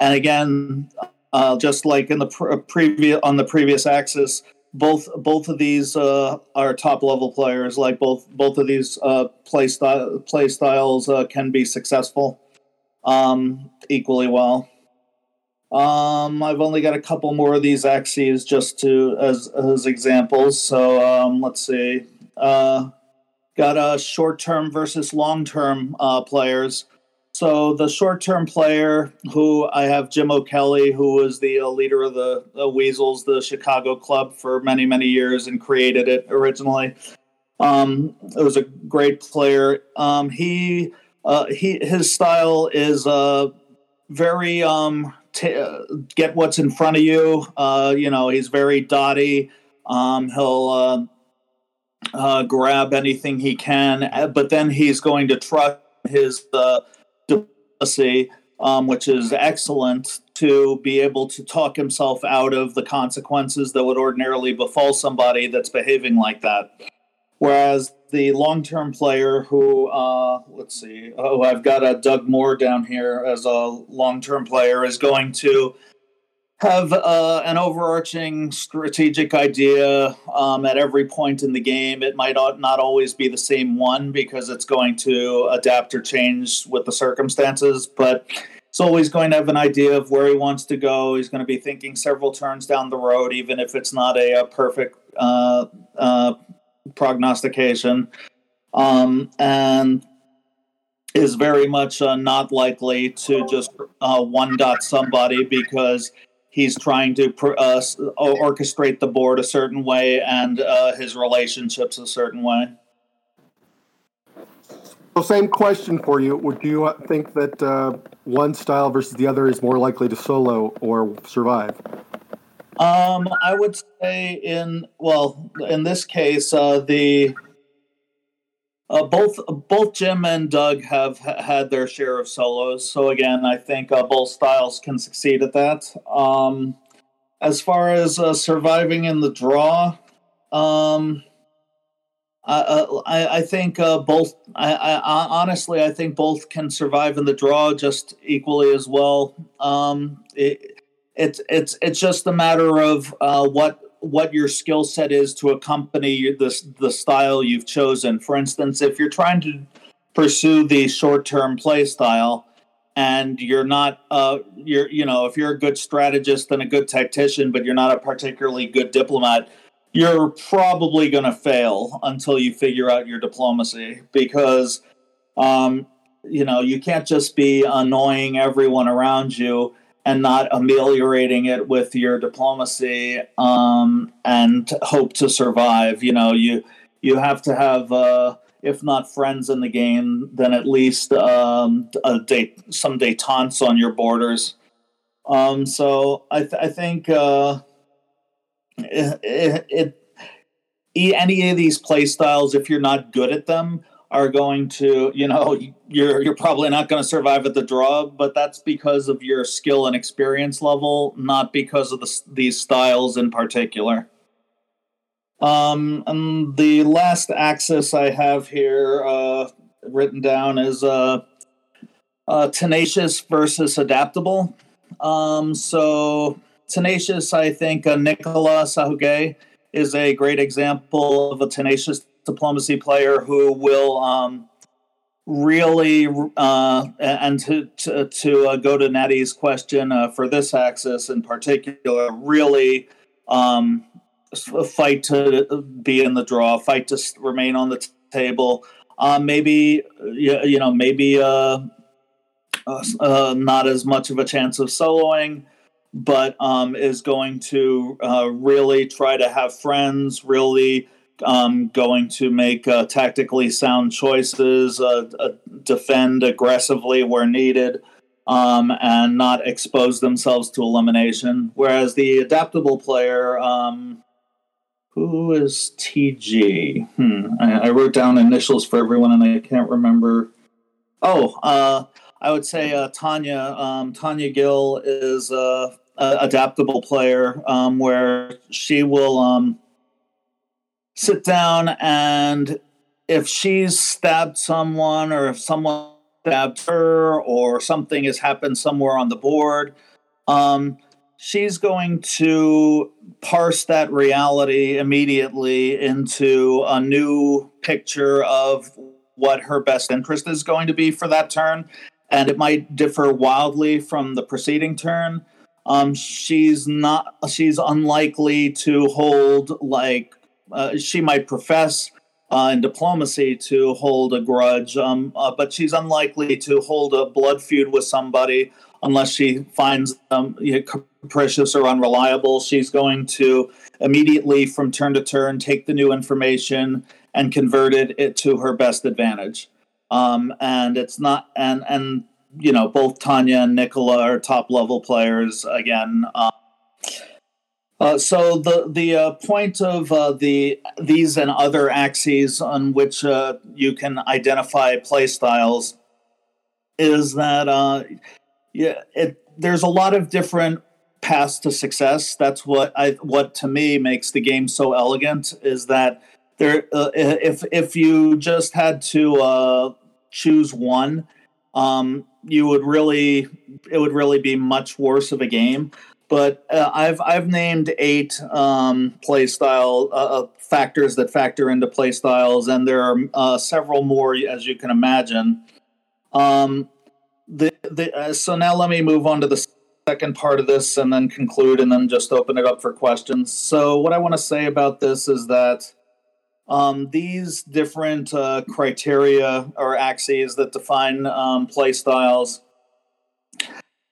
And 0.00 0.14
again, 0.14 0.90
uh, 1.32 1.58
just 1.58 1.84
like 1.84 2.10
in 2.10 2.18
the 2.18 2.26
pre- 2.26 2.56
previous 2.56 3.20
on 3.22 3.36
the 3.36 3.44
previous 3.44 3.84
axis, 3.86 4.42
both 4.74 5.08
both 5.16 5.48
of 5.48 5.58
these 5.58 5.96
uh, 5.96 6.38
are 6.54 6.74
top 6.74 7.02
level 7.02 7.32
players. 7.32 7.78
Like 7.78 7.98
both 7.98 8.28
both 8.30 8.58
of 8.58 8.66
these 8.66 8.98
uh, 9.02 9.28
play 9.44 9.68
style 9.68 10.20
play 10.20 10.48
styles 10.48 11.08
uh, 11.08 11.24
can 11.24 11.50
be 11.50 11.64
successful 11.64 12.40
um, 13.04 13.70
equally 13.88 14.28
well. 14.28 14.68
Um, 15.70 16.42
I've 16.42 16.60
only 16.60 16.80
got 16.80 16.94
a 16.94 17.00
couple 17.00 17.34
more 17.34 17.54
of 17.54 17.62
these 17.62 17.84
axes 17.84 18.44
just 18.44 18.78
to 18.80 19.16
as 19.20 19.48
as 19.48 19.86
examples. 19.86 20.62
So 20.62 21.04
um, 21.04 21.40
let's 21.40 21.64
see. 21.64 22.06
Uh, 22.36 22.90
got 23.56 23.76
a 23.76 23.98
short 23.98 24.38
term 24.38 24.70
versus 24.70 25.12
long 25.12 25.44
term 25.44 25.96
uh, 25.98 26.22
players. 26.22 26.86
So 27.38 27.72
the 27.74 27.88
short-term 27.88 28.46
player, 28.46 29.12
who 29.32 29.68
I 29.72 29.84
have 29.84 30.10
Jim 30.10 30.32
O'Kelly, 30.32 30.90
who 30.90 31.14
was 31.14 31.38
the 31.38 31.60
uh, 31.60 31.68
leader 31.68 32.02
of 32.02 32.14
the, 32.14 32.42
Weasels, 32.68 33.24
the 33.26 33.40
Chicago 33.40 33.94
club 33.94 34.34
for 34.34 34.60
many 34.62 34.86
many 34.86 35.06
years, 35.06 35.46
and 35.46 35.60
created 35.60 36.08
it 36.08 36.26
originally. 36.30 36.96
Um, 37.60 38.16
it 38.36 38.42
was 38.42 38.56
a 38.56 38.62
great 38.62 39.20
player. 39.20 39.84
Um, 39.96 40.30
he 40.30 40.92
uh, 41.24 41.46
he 41.46 41.78
his 41.80 42.12
style 42.12 42.70
is 42.74 43.06
uh, 43.06 43.50
very 44.10 44.64
um, 44.64 45.14
t- 45.32 45.54
uh, 45.54 45.82
get 46.16 46.34
what's 46.34 46.58
in 46.58 46.72
front 46.72 46.96
of 46.96 47.04
you. 47.04 47.46
Uh, 47.56 47.94
you 47.96 48.10
know, 48.10 48.30
he's 48.30 48.48
very 48.48 48.80
dotty. 48.80 49.48
Um, 49.86 50.28
he'll 50.28 51.08
uh, 52.14 52.42
grab 52.42 52.92
anything 52.92 53.38
he 53.38 53.54
can, 53.54 54.32
but 54.34 54.50
then 54.50 54.70
he's 54.70 55.00
going 55.00 55.28
to 55.28 55.36
trust 55.36 55.78
his 56.08 56.40
diplomacy, 57.78 58.30
um, 58.60 58.86
which 58.86 59.08
is 59.08 59.32
excellent 59.32 60.20
to 60.34 60.80
be 60.82 61.00
able 61.00 61.28
to 61.28 61.44
talk 61.44 61.76
himself 61.76 62.24
out 62.24 62.52
of 62.52 62.74
the 62.74 62.82
consequences 62.82 63.72
that 63.72 63.84
would 63.84 63.98
ordinarily 63.98 64.52
befall 64.52 64.92
somebody 64.92 65.46
that's 65.46 65.68
behaving 65.68 66.16
like 66.16 66.42
that. 66.42 66.70
Whereas 67.38 67.92
the 68.10 68.32
long 68.32 68.62
term 68.62 68.92
player 68.92 69.42
who, 69.44 69.88
uh, 69.88 70.40
let's 70.48 70.80
see, 70.80 71.12
oh, 71.16 71.42
I've 71.42 71.62
got 71.62 71.86
a 71.86 71.94
Doug 71.94 72.28
Moore 72.28 72.56
down 72.56 72.84
here 72.84 73.24
as 73.26 73.44
a 73.44 73.50
long 73.50 74.20
term 74.20 74.44
player, 74.44 74.84
is 74.84 74.98
going 74.98 75.32
to 75.32 75.74
have 76.60 76.92
uh, 76.92 77.42
an 77.44 77.56
overarching 77.56 78.50
strategic 78.50 79.32
idea 79.32 80.16
um, 80.34 80.66
at 80.66 80.76
every 80.76 81.04
point 81.04 81.42
in 81.42 81.52
the 81.52 81.60
game. 81.60 82.02
It 82.02 82.16
might 82.16 82.34
not 82.34 82.80
always 82.80 83.14
be 83.14 83.28
the 83.28 83.38
same 83.38 83.76
one 83.76 84.10
because 84.10 84.48
it's 84.48 84.64
going 84.64 84.96
to 84.96 85.48
adapt 85.52 85.94
or 85.94 86.00
change 86.00 86.66
with 86.66 86.84
the 86.84 86.92
circumstances, 86.92 87.86
but 87.86 88.26
it's 88.68 88.80
always 88.80 89.08
going 89.08 89.30
to 89.30 89.36
have 89.36 89.48
an 89.48 89.56
idea 89.56 89.96
of 89.96 90.10
where 90.10 90.26
he 90.26 90.34
wants 90.34 90.64
to 90.66 90.76
go. 90.76 91.14
He's 91.14 91.28
going 91.28 91.40
to 91.40 91.46
be 91.46 91.58
thinking 91.58 91.94
several 91.94 92.32
turns 92.32 92.66
down 92.66 92.90
the 92.90 92.96
road, 92.96 93.32
even 93.32 93.60
if 93.60 93.76
it's 93.76 93.92
not 93.92 94.16
a, 94.16 94.40
a 94.40 94.44
perfect 94.44 94.98
uh, 95.16 95.66
uh, 95.96 96.34
prognostication. 96.96 98.08
Um, 98.74 99.30
and 99.38 100.04
is 101.14 101.34
very 101.36 101.66
much 101.66 102.02
uh, 102.02 102.16
not 102.16 102.52
likely 102.52 103.10
to 103.10 103.46
just 103.46 103.70
uh, 104.00 104.22
one 104.22 104.56
dot 104.56 104.82
somebody 104.82 105.42
because 105.44 106.12
he's 106.50 106.78
trying 106.78 107.14
to 107.14 107.26
uh, 107.26 107.80
orchestrate 108.18 109.00
the 109.00 109.06
board 109.06 109.38
a 109.38 109.44
certain 109.44 109.84
way 109.84 110.20
and 110.20 110.60
uh, 110.60 110.94
his 110.96 111.16
relationships 111.16 111.98
a 111.98 112.06
certain 112.06 112.42
way. 112.42 112.68
So, 115.16 115.22
same 115.22 115.48
question 115.48 115.98
for 115.98 116.20
you. 116.20 116.36
Would 116.36 116.62
you 116.62 116.92
think 117.08 117.34
that 117.34 117.60
uh, 117.60 117.96
one 118.24 118.54
style 118.54 118.90
versus 118.90 119.14
the 119.14 119.26
other 119.26 119.48
is 119.48 119.62
more 119.62 119.78
likely 119.78 120.08
to 120.08 120.16
solo 120.16 120.68
or 120.80 121.16
survive? 121.26 121.74
Um, 122.78 123.28
I 123.42 123.54
would 123.54 123.76
say 124.00 124.34
in 124.34 124.86
well, 125.00 125.50
in 125.68 125.82
this 125.82 126.04
case, 126.04 126.52
uh, 126.52 126.78
the 126.80 127.34
uh, 128.90 129.04
both 129.04 129.38
both 129.68 129.92
Jim 129.92 130.24
and 130.24 130.50
Doug 130.50 130.82
have 130.84 131.18
ha- 131.18 131.42
had 131.42 131.70
their 131.70 131.86
share 131.86 132.18
of 132.18 132.28
solos. 132.28 132.90
So 132.90 133.10
again, 133.10 133.44
I 133.44 133.56
think 133.56 133.92
uh, 133.92 134.02
both 134.04 134.30
styles 134.30 134.80
can 134.80 134.98
succeed 134.98 135.42
at 135.42 135.52
that. 135.52 135.94
Um, 136.10 136.76
as 137.40 137.60
far 137.60 137.92
as 137.92 138.18
uh, 138.18 138.34
surviving 138.34 139.04
in 139.04 139.20
the 139.20 139.32
draw, 139.32 139.98
um, 140.50 141.22
uh, 142.44 143.02
I, 143.04 143.38
I, 143.38 143.42
think 143.42 143.78
uh, 143.78 143.98
both. 143.98 144.34
I, 144.54 144.74
I, 144.74 145.26
honestly, 145.26 145.82
I 145.82 145.90
think 145.90 146.16
both 146.16 146.48
can 146.48 146.70
survive 146.70 147.18
in 147.18 147.26
the 147.26 147.34
draw 147.34 147.74
just 147.74 148.14
equally 148.24 148.74
as 148.74 148.88
well. 148.88 149.34
Um, 149.60 150.24
it, 150.34 150.80
it's 151.14 151.42
it's 151.50 151.76
it's 151.82 152.00
just 152.00 152.26
a 152.26 152.32
matter 152.32 152.80
of 152.80 153.14
uh, 153.20 153.46
what 153.46 153.80
what 154.00 154.32
your 154.32 154.48
skill 154.48 154.84
set 154.84 155.12
is 155.12 155.34
to 155.34 155.50
accompany 155.50 156.32
the 156.32 156.74
the 156.78 156.90
style 156.90 157.42
you've 157.42 157.66
chosen. 157.66 158.18
For 158.20 158.36
instance, 158.36 158.82
if 158.82 158.98
you're 158.98 159.08
trying 159.08 159.40
to 159.42 159.66
pursue 160.14 160.66
the 160.66 160.88
short 160.88 161.24
term 161.24 161.56
play 161.56 161.84
style, 161.84 162.46
and 162.96 163.40
you're 163.40 163.64
not 163.64 164.00
uh, 164.10 164.38
you're 164.56 164.90
you 164.90 165.04
know 165.04 165.26
if 165.26 165.36
you're 165.36 165.52
a 165.52 165.58
good 165.58 165.78
strategist 165.78 166.50
and 166.50 166.62
a 166.62 166.66
good 166.66 166.88
tactician, 166.88 167.52
but 167.52 167.64
you're 167.64 167.74
not 167.74 167.96
a 167.96 167.98
particularly 167.98 168.66
good 168.66 168.90
diplomat 168.90 169.48
you're 169.92 170.30
probably 170.30 171.10
going 171.10 171.24
to 171.24 171.32
fail 171.32 171.98
until 172.02 172.38
you 172.38 172.52
figure 172.52 172.90
out 172.90 173.06
your 173.06 173.18
diplomacy 173.18 174.02
because 174.12 174.82
um, 175.36 175.86
you 176.24 176.44
know 176.44 176.60
you 176.60 176.80
can't 176.80 177.06
just 177.06 177.36
be 177.36 177.64
annoying 177.64 178.38
everyone 178.38 178.88
around 178.88 179.36
you 179.36 179.74
and 180.08 180.22
not 180.22 180.48
ameliorating 180.52 181.44
it 181.44 181.68
with 181.68 181.94
your 181.94 182.18
diplomacy 182.18 183.20
um, 183.36 184.10
and 184.24 184.70
hope 184.80 185.12
to 185.12 185.28
survive. 185.28 186.02
You 186.02 186.14
know 186.14 186.32
you 186.32 186.64
you 187.02 187.16
have 187.16 187.42
to 187.42 187.54
have 187.54 187.92
uh, 187.92 188.36
if 188.62 188.82
not 188.82 189.12
friends 189.12 189.50
in 189.50 189.60
the 189.60 189.68
game 189.68 190.30
then 190.32 190.54
at 190.54 190.66
least 190.66 191.12
um, 191.12 191.90
a 192.04 192.20
date 192.20 192.58
some 192.72 192.98
detentes 192.98 193.60
on 193.60 193.76
your 193.76 193.92
borders. 193.92 194.54
Um, 195.26 195.66
so 195.66 196.24
I, 196.30 196.40
th- 196.40 196.54
I 196.58 196.68
think 196.68 197.10
uh, 197.10 197.60
it, 198.78 199.66
it 199.68 199.94
any 200.96 201.50
of 201.50 201.58
these 201.58 201.78
play 201.78 202.06
styles, 202.06 202.54
if 202.54 202.70
you're 202.70 202.80
not 202.80 203.12
good 203.12 203.30
at 203.30 203.44
them, 203.44 203.84
are 204.10 204.28
going 204.28 204.68
to 204.68 205.12
you 205.14 205.28
know 205.28 205.58
you're 205.88 206.22
you're 206.22 206.34
probably 206.34 206.70
not 206.70 206.88
going 206.88 207.02
to 207.02 207.08
survive 207.08 207.44
at 207.44 207.54
the 207.54 207.62
draw 207.62 208.06
but 208.06 208.34
that's 208.34 208.58
because 208.58 209.08
of 209.08 209.22
your 209.22 209.44
skill 209.44 209.86
and 209.86 209.94
experience 209.94 210.62
level 210.62 211.14
not 211.16 211.52
because 211.52 211.92
of 211.92 212.00
the, 212.00 212.20
these 212.26 212.60
styles 212.60 213.16
in 213.16 213.30
particular. 213.30 214.08
Um 215.40 216.02
and 216.06 216.56
the 216.56 216.82
last 216.82 217.30
axis 217.30 217.94
i 217.94 218.10
have 218.10 218.48
here 218.48 219.04
uh 219.06 219.48
written 219.82 220.20
down 220.20 220.58
is 220.58 220.82
uh, 220.82 221.22
uh 222.26 222.48
tenacious 222.48 223.20
versus 223.20 223.78
adaptable. 223.78 224.56
Um 225.00 225.54
so 225.54 226.40
tenacious, 226.68 227.32
I 227.32 227.52
think 227.52 227.86
uh, 227.86 227.96
Nicola 227.96 228.62
Sahuguet 228.64 229.36
is 229.72 229.94
a 229.94 230.14
great 230.14 230.38
example 230.38 231.32
of 231.32 231.40
a 231.40 231.48
tenacious 231.48 232.00
diplomacy 232.28 232.76
player 232.76 233.20
who 233.20 233.52
will 233.52 233.98
um, 233.98 234.48
really, 235.26 236.08
uh, 236.36 236.86
and 236.98 237.40
to, 237.40 237.66
to, 237.76 238.08
to 238.08 238.48
uh, 238.48 238.56
go 238.56 238.78
to 238.78 238.88
Natty's 238.88 239.32
question 239.32 239.92
uh, 239.92 240.10
for 240.10 240.28
this 240.28 240.54
axis 240.54 241.08
in 241.08 241.22
particular, 241.22 242.12
really 242.12 242.88
um, 243.28 243.84
fight 244.66 245.02
to 245.04 245.62
be 245.82 246.02
in 246.02 246.14
the 246.14 246.24
draw, 246.24 246.58
fight 246.58 246.88
to 246.88 246.98
remain 247.18 247.56
on 247.56 247.68
the 247.68 247.86
table. 248.10 248.64
Uh, 248.98 249.18
maybe, 249.18 249.82
you 250.12 250.58
know, 250.58 250.72
maybe 250.72 251.20
uh, 251.20 251.60
uh, 252.66 253.34
not 253.36 253.66
as 253.66 253.84
much 253.84 254.10
of 254.10 254.18
a 254.18 254.24
chance 254.24 254.58
of 254.58 254.68
soloing 254.68 255.44
but 255.94 256.36
um, 256.40 256.76
is 256.76 257.02
going 257.02 257.40
to 257.40 257.98
uh, 258.02 258.28
really 258.30 258.86
try 258.86 259.16
to 259.16 259.28
have 259.28 259.58
friends, 259.58 260.24
really 260.24 260.88
um, 261.24 261.68
going 261.68 262.08
to 262.08 262.30
make 262.30 262.68
uh, 262.68 262.86
tactically 262.86 263.50
sound 263.50 263.92
choices, 263.92 264.80
uh, 264.80 265.10
uh 265.18 265.30
defend 265.62 266.22
aggressively 266.22 267.02
where 267.02 267.26
needed, 267.26 267.80
um, 268.26 268.72
and 268.80 269.16
not 269.16 269.46
expose 269.46 270.00
themselves 270.00 270.50
to 270.50 270.62
elimination. 270.62 271.50
Whereas 271.54 271.94
the 271.94 272.18
adaptable 272.18 272.78
player, 272.78 273.38
um, 273.38 274.02
who 274.90 275.32
is 275.32 275.72
TG? 275.78 276.88
Hmm, 276.96 277.26
I, 277.40 277.60
I, 277.60 277.70
wrote 277.70 277.92
down 277.92 278.18
initials 278.18 278.66
for 278.66 278.78
everyone 278.78 279.12
and 279.12 279.22
I 279.22 279.38
can't 279.38 279.70
remember. 279.70 280.30
Oh, 281.02 281.38
uh, 281.42 281.84
I 282.20 282.32
would 282.32 282.44
say 282.44 282.72
uh, 282.72 282.88
Tanya 282.88 283.54
um, 283.56 283.92
Tanya 283.92 284.30
Gill 284.30 284.82
is 284.84 285.30
a, 285.30 285.76
a 285.96 286.18
adaptable 286.20 286.82
player 286.82 287.42
um, 287.46 287.78
where 287.78 288.38
she 288.50 288.82
will 288.82 289.18
um, 289.18 289.58
sit 290.98 291.22
down 291.22 291.68
and 291.80 292.58
if 293.06 293.28
she's 293.28 293.78
stabbed 293.78 294.36
someone 294.36 295.12
or 295.12 295.28
if 295.28 295.38
someone 295.38 295.92
stabbed 296.26 296.66
her 296.66 297.22
or 297.22 297.60
something 297.60 298.02
has 298.02 298.18
happened 298.18 298.58
somewhere 298.58 298.98
on 298.98 299.08
the 299.08 299.14
board, 299.14 299.76
um, 300.26 300.76
she's 301.16 301.56
going 301.56 302.00
to 302.00 302.90
parse 303.20 303.64
that 303.66 303.92
reality 303.92 304.76
immediately 304.76 305.80
into 305.80 306.64
a 306.66 306.80
new 306.80 307.48
picture 307.62 308.24
of 308.24 308.68
what 309.14 309.42
her 309.42 309.60
best 309.60 309.92
interest 309.92 310.26
is 310.26 310.42
going 310.42 310.66
to 310.66 310.74
be 310.74 310.90
for 310.90 311.06
that 311.06 311.30
turn 311.30 311.68
and 312.10 312.28
it 312.28 312.36
might 312.36 312.74
differ 312.74 313.12
wildly 313.12 313.78
from 313.78 314.16
the 314.16 314.22
preceding 314.24 314.74
turn. 314.74 315.24
Um, 315.64 315.94
she's 315.94 316.66
not. 316.66 317.14
She's 317.28 317.58
unlikely 317.58 318.50
to 318.52 318.86
hold 318.86 319.58
like 319.60 320.14
uh, 320.52 320.76
she 320.76 321.00
might 321.00 321.26
profess 321.26 321.90
uh, 322.30 322.50
in 322.52 322.60
diplomacy 322.60 323.36
to 323.36 323.74
hold 323.74 324.12
a 324.12 324.20
grudge, 324.20 324.76
um, 324.76 325.12
uh, 325.16 325.30
but 325.30 325.52
she's 325.52 325.72
unlikely 325.72 326.36
to 326.36 326.60
hold 326.60 326.92
a 326.92 327.06
blood 327.06 327.42
feud 327.42 327.72
with 327.72 327.84
somebody 327.84 328.52
unless 328.82 329.12
she 329.12 329.44
finds 329.54 329.96
them 330.10 330.36
you 330.38 330.52
know, 330.52 330.62
capricious 330.62 331.54
or 331.54 331.66
unreliable. 331.66 332.40
She's 332.40 332.70
going 332.70 333.06
to 333.06 333.50
immediately, 333.80 334.46
from 334.46 334.70
turn 334.70 334.94
to 334.94 335.02
turn, 335.02 335.38
take 335.38 335.66
the 335.66 335.74
new 335.74 335.92
information 335.92 336.84
and 337.14 337.32
convert 337.32 337.74
it 337.74 338.16
to 338.16 338.36
her 338.38 338.52
best 338.52 338.84
advantage. 338.84 339.48
Um, 339.90 340.34
and 340.40 340.76
it's 340.76 341.00
not 341.00 341.28
and 341.34 341.64
and 341.68 342.04
you 342.38 342.52
know 342.52 342.68
both 342.68 342.98
Tanya 342.98 343.38
and 343.38 343.54
Nicola 343.54 344.02
are 344.02 344.20
top 344.20 344.50
level 344.50 344.82
players 344.82 345.46
again. 345.46 346.04
Um, 346.14 346.30
uh, 347.80 347.96
so 347.96 348.38
the 348.38 348.66
the 348.68 348.96
uh, 348.96 349.12
point 349.12 349.60
of 349.60 349.92
uh, 349.92 350.12
the 350.12 350.60
these 350.80 351.16
and 351.16 351.30
other 351.30 351.70
axes 351.70 352.40
on 352.40 352.72
which 352.72 353.04
uh, 353.04 353.34
you 353.54 353.72
can 353.72 353.98
identify 354.08 354.76
play 354.76 355.06
styles 355.06 355.76
is 356.76 357.14
that 357.14 357.48
uh, 357.48 357.84
yeah, 358.52 358.82
it, 358.94 359.22
there's 359.36 359.62
a 359.62 359.68
lot 359.68 359.94
of 359.94 360.10
different 360.10 360.60
paths 361.02 361.38
to 361.40 361.52
success. 361.52 362.16
That's 362.16 362.44
what 362.44 362.72
I 362.74 362.92
what 363.02 363.34
to 363.36 363.48
me 363.48 363.78
makes 363.78 364.10
the 364.10 364.20
game 364.20 364.48
so 364.48 364.72
elegant 364.72 365.34
is 365.42 365.66
that 365.66 366.02
there 366.38 366.64
uh, 366.72 366.90
if 366.94 367.44
if 367.52 367.76
you 367.76 368.16
just 368.16 368.54
had 368.54 368.82
to 368.82 369.76
choose 370.10 370.52
one, 370.52 371.06
um, 371.54 372.04
you 372.24 372.48
would 372.48 372.64
really 372.64 373.28
it 373.70 373.78
would 373.78 373.92
really 373.92 374.20
be 374.20 374.34
much 374.34 374.80
worse 374.80 375.12
of 375.12 375.20
a 375.20 375.26
game. 375.26 375.70
But 376.08 376.46
uh, 376.50 376.70
I've 376.72 377.00
I've 377.02 377.28
named 377.28 377.74
eight 377.78 378.20
um, 378.30 378.94
play 379.02 379.26
style 379.26 379.90
uh, 379.92 379.96
uh 380.22 380.26
factors 380.38 380.96
that 380.96 381.10
factor 381.10 381.50
into 381.50 381.66
play 381.66 381.92
styles, 381.92 382.48
and 382.48 382.66
there 382.66 382.82
are 382.82 382.96
uh, 383.12 383.38
several 383.38 383.84
more 383.84 384.16
as 384.16 384.46
you 384.46 384.56
can 384.56 384.70
imagine. 384.70 385.44
Um, 386.12 386.70
the, 387.28 387.52
the, 387.62 387.94
uh, 387.94 388.12
so 388.14 388.36
now 388.36 388.56
let 388.56 388.70
me 388.70 388.80
move 388.80 389.06
on 389.06 389.20
to 389.20 389.26
the 389.26 389.46
second 389.86 390.14
part 390.14 390.40
of 390.40 390.46
this 390.46 390.76
and 390.76 390.92
then 390.92 391.08
conclude 391.08 391.60
and 391.60 391.70
then 391.70 391.88
just 391.88 392.12
open 392.12 392.38
it 392.38 392.46
up 392.46 392.60
for 392.60 392.72
questions. 392.72 393.32
So 393.32 393.78
what 393.78 393.92
I 393.92 393.98
want 393.98 394.12
to 394.12 394.18
say 394.18 394.46
about 394.46 394.80
this 394.80 395.08
is 395.08 395.26
that 395.28 395.72
um, 396.48 396.90
these 396.90 397.42
different 397.42 398.12
uh, 398.14 398.42
criteria 398.48 399.50
or 399.56 399.76
axes 399.76 400.36
that 400.36 400.52
define 400.52 401.06
um, 401.06 401.46
play 401.46 401.72
styles, 401.72 402.40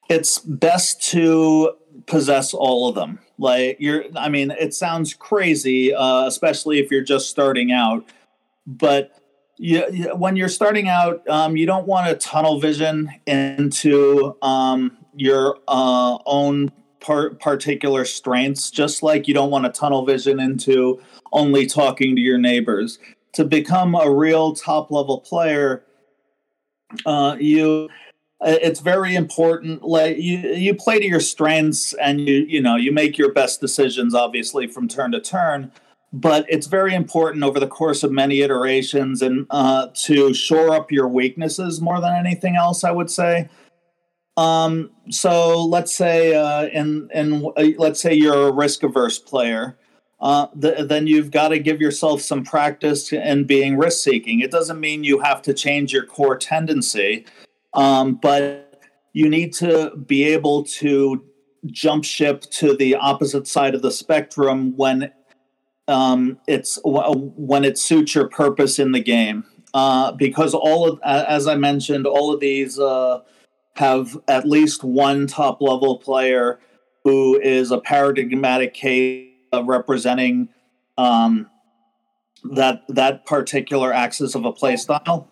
it's 0.08 0.38
best 0.38 1.02
to 1.10 1.72
possess 2.06 2.54
all 2.54 2.88
of 2.88 2.94
them. 2.94 3.18
Like 3.38 3.76
you're, 3.80 4.04
I 4.16 4.28
mean, 4.28 4.50
it 4.52 4.74
sounds 4.74 5.14
crazy, 5.14 5.94
uh, 5.94 6.26
especially 6.26 6.78
if 6.78 6.90
you're 6.90 7.04
just 7.04 7.30
starting 7.30 7.72
out, 7.72 8.04
but 8.66 9.12
you, 9.58 9.82
when 10.14 10.36
you're 10.36 10.48
starting 10.48 10.88
out, 10.88 11.26
um, 11.28 11.56
you 11.56 11.66
don't 11.66 11.86
want 11.86 12.08
to 12.08 12.14
tunnel 12.14 12.60
vision 12.60 13.10
into 13.26 14.36
um, 14.42 14.96
your 15.14 15.58
uh, 15.66 16.18
own 16.26 16.70
par- 17.00 17.30
particular 17.30 18.04
strengths, 18.04 18.70
just 18.70 19.02
like 19.02 19.26
you 19.26 19.34
don't 19.34 19.50
want 19.50 19.64
to 19.64 19.70
tunnel 19.70 20.04
vision 20.04 20.40
into 20.40 21.00
only 21.32 21.66
talking 21.66 22.14
to 22.16 22.22
your 22.22 22.38
neighbors. 22.38 22.98
To 23.34 23.44
become 23.44 23.94
a 23.94 24.10
real 24.10 24.54
top 24.54 24.90
level 24.90 25.20
player, 25.20 25.84
uh, 27.04 27.36
you 27.38 27.88
it's 28.42 28.80
very 28.80 29.14
important. 29.14 29.82
Like 29.82 30.18
you 30.18 30.38
you 30.38 30.74
play 30.74 30.98
to 30.98 31.06
your 31.06 31.20
strengths 31.20 31.94
and 31.94 32.20
you 32.20 32.44
you 32.48 32.60
know 32.60 32.76
you 32.76 32.92
make 32.92 33.16
your 33.16 33.32
best 33.32 33.60
decisions 33.60 34.14
obviously 34.14 34.66
from 34.66 34.88
turn 34.88 35.12
to 35.12 35.20
turn. 35.20 35.72
But 36.12 36.46
it's 36.48 36.66
very 36.66 36.94
important 36.94 37.44
over 37.44 37.58
the 37.58 37.66
course 37.66 38.02
of 38.02 38.12
many 38.12 38.40
iterations 38.40 39.22
and 39.22 39.46
uh, 39.50 39.88
to 40.04 40.32
shore 40.32 40.70
up 40.70 40.92
your 40.92 41.08
weaknesses 41.08 41.80
more 41.80 42.00
than 42.00 42.14
anything 42.14 42.56
else 42.56 42.84
i 42.84 42.90
would 42.90 43.10
say. 43.10 43.48
Um, 44.36 44.90
so 45.10 45.64
let's 45.64 45.96
say 45.96 46.34
uh, 46.34 46.66
in 46.66 47.08
in 47.14 47.50
uh, 47.56 47.68
let's 47.78 48.00
say 48.00 48.14
you're 48.14 48.48
a 48.48 48.52
risk 48.52 48.82
averse 48.82 49.18
player 49.18 49.78
uh, 50.20 50.46
the, 50.54 50.86
then 50.86 51.06
you've 51.06 51.30
got 51.30 51.48
to 51.48 51.58
give 51.58 51.80
yourself 51.80 52.22
some 52.22 52.44
practice 52.44 53.12
in 53.12 53.44
being 53.44 53.78
risk 53.78 54.04
seeking 54.04 54.40
it 54.40 54.50
doesn't 54.50 54.78
mean 54.78 55.04
you 55.04 55.20
have 55.20 55.40
to 55.42 55.54
change 55.54 55.92
your 55.92 56.04
core 56.04 56.36
tendency 56.36 57.24
um, 57.76 58.14
but 58.14 58.82
you 59.12 59.28
need 59.28 59.52
to 59.54 59.94
be 59.96 60.24
able 60.24 60.64
to 60.64 61.24
jump 61.66 62.04
ship 62.04 62.42
to 62.42 62.76
the 62.76 62.94
opposite 62.94 63.46
side 63.46 63.74
of 63.74 63.82
the 63.82 63.90
spectrum 63.90 64.76
when 64.76 65.12
um, 65.88 66.38
it's 66.48 66.78
when 66.84 67.64
it 67.64 67.78
suits 67.78 68.14
your 68.14 68.28
purpose 68.28 68.78
in 68.78 68.92
the 68.92 69.00
game. 69.00 69.44
Uh, 69.74 70.10
because 70.12 70.54
all 70.54 70.88
of, 70.88 71.00
as 71.04 71.46
I 71.46 71.54
mentioned, 71.54 72.06
all 72.06 72.32
of 72.32 72.40
these 72.40 72.78
uh, 72.78 73.20
have 73.76 74.16
at 74.26 74.46
least 74.46 74.82
one 74.82 75.26
top 75.26 75.60
level 75.60 75.98
player 75.98 76.58
who 77.04 77.38
is 77.40 77.70
a 77.70 77.78
paradigmatic 77.78 78.74
case 78.74 79.28
of 79.52 79.66
representing 79.66 80.48
um, 80.98 81.48
that 82.52 82.82
that 82.88 83.26
particular 83.26 83.92
axis 83.92 84.34
of 84.34 84.44
a 84.44 84.52
play 84.52 84.76
style. 84.76 85.28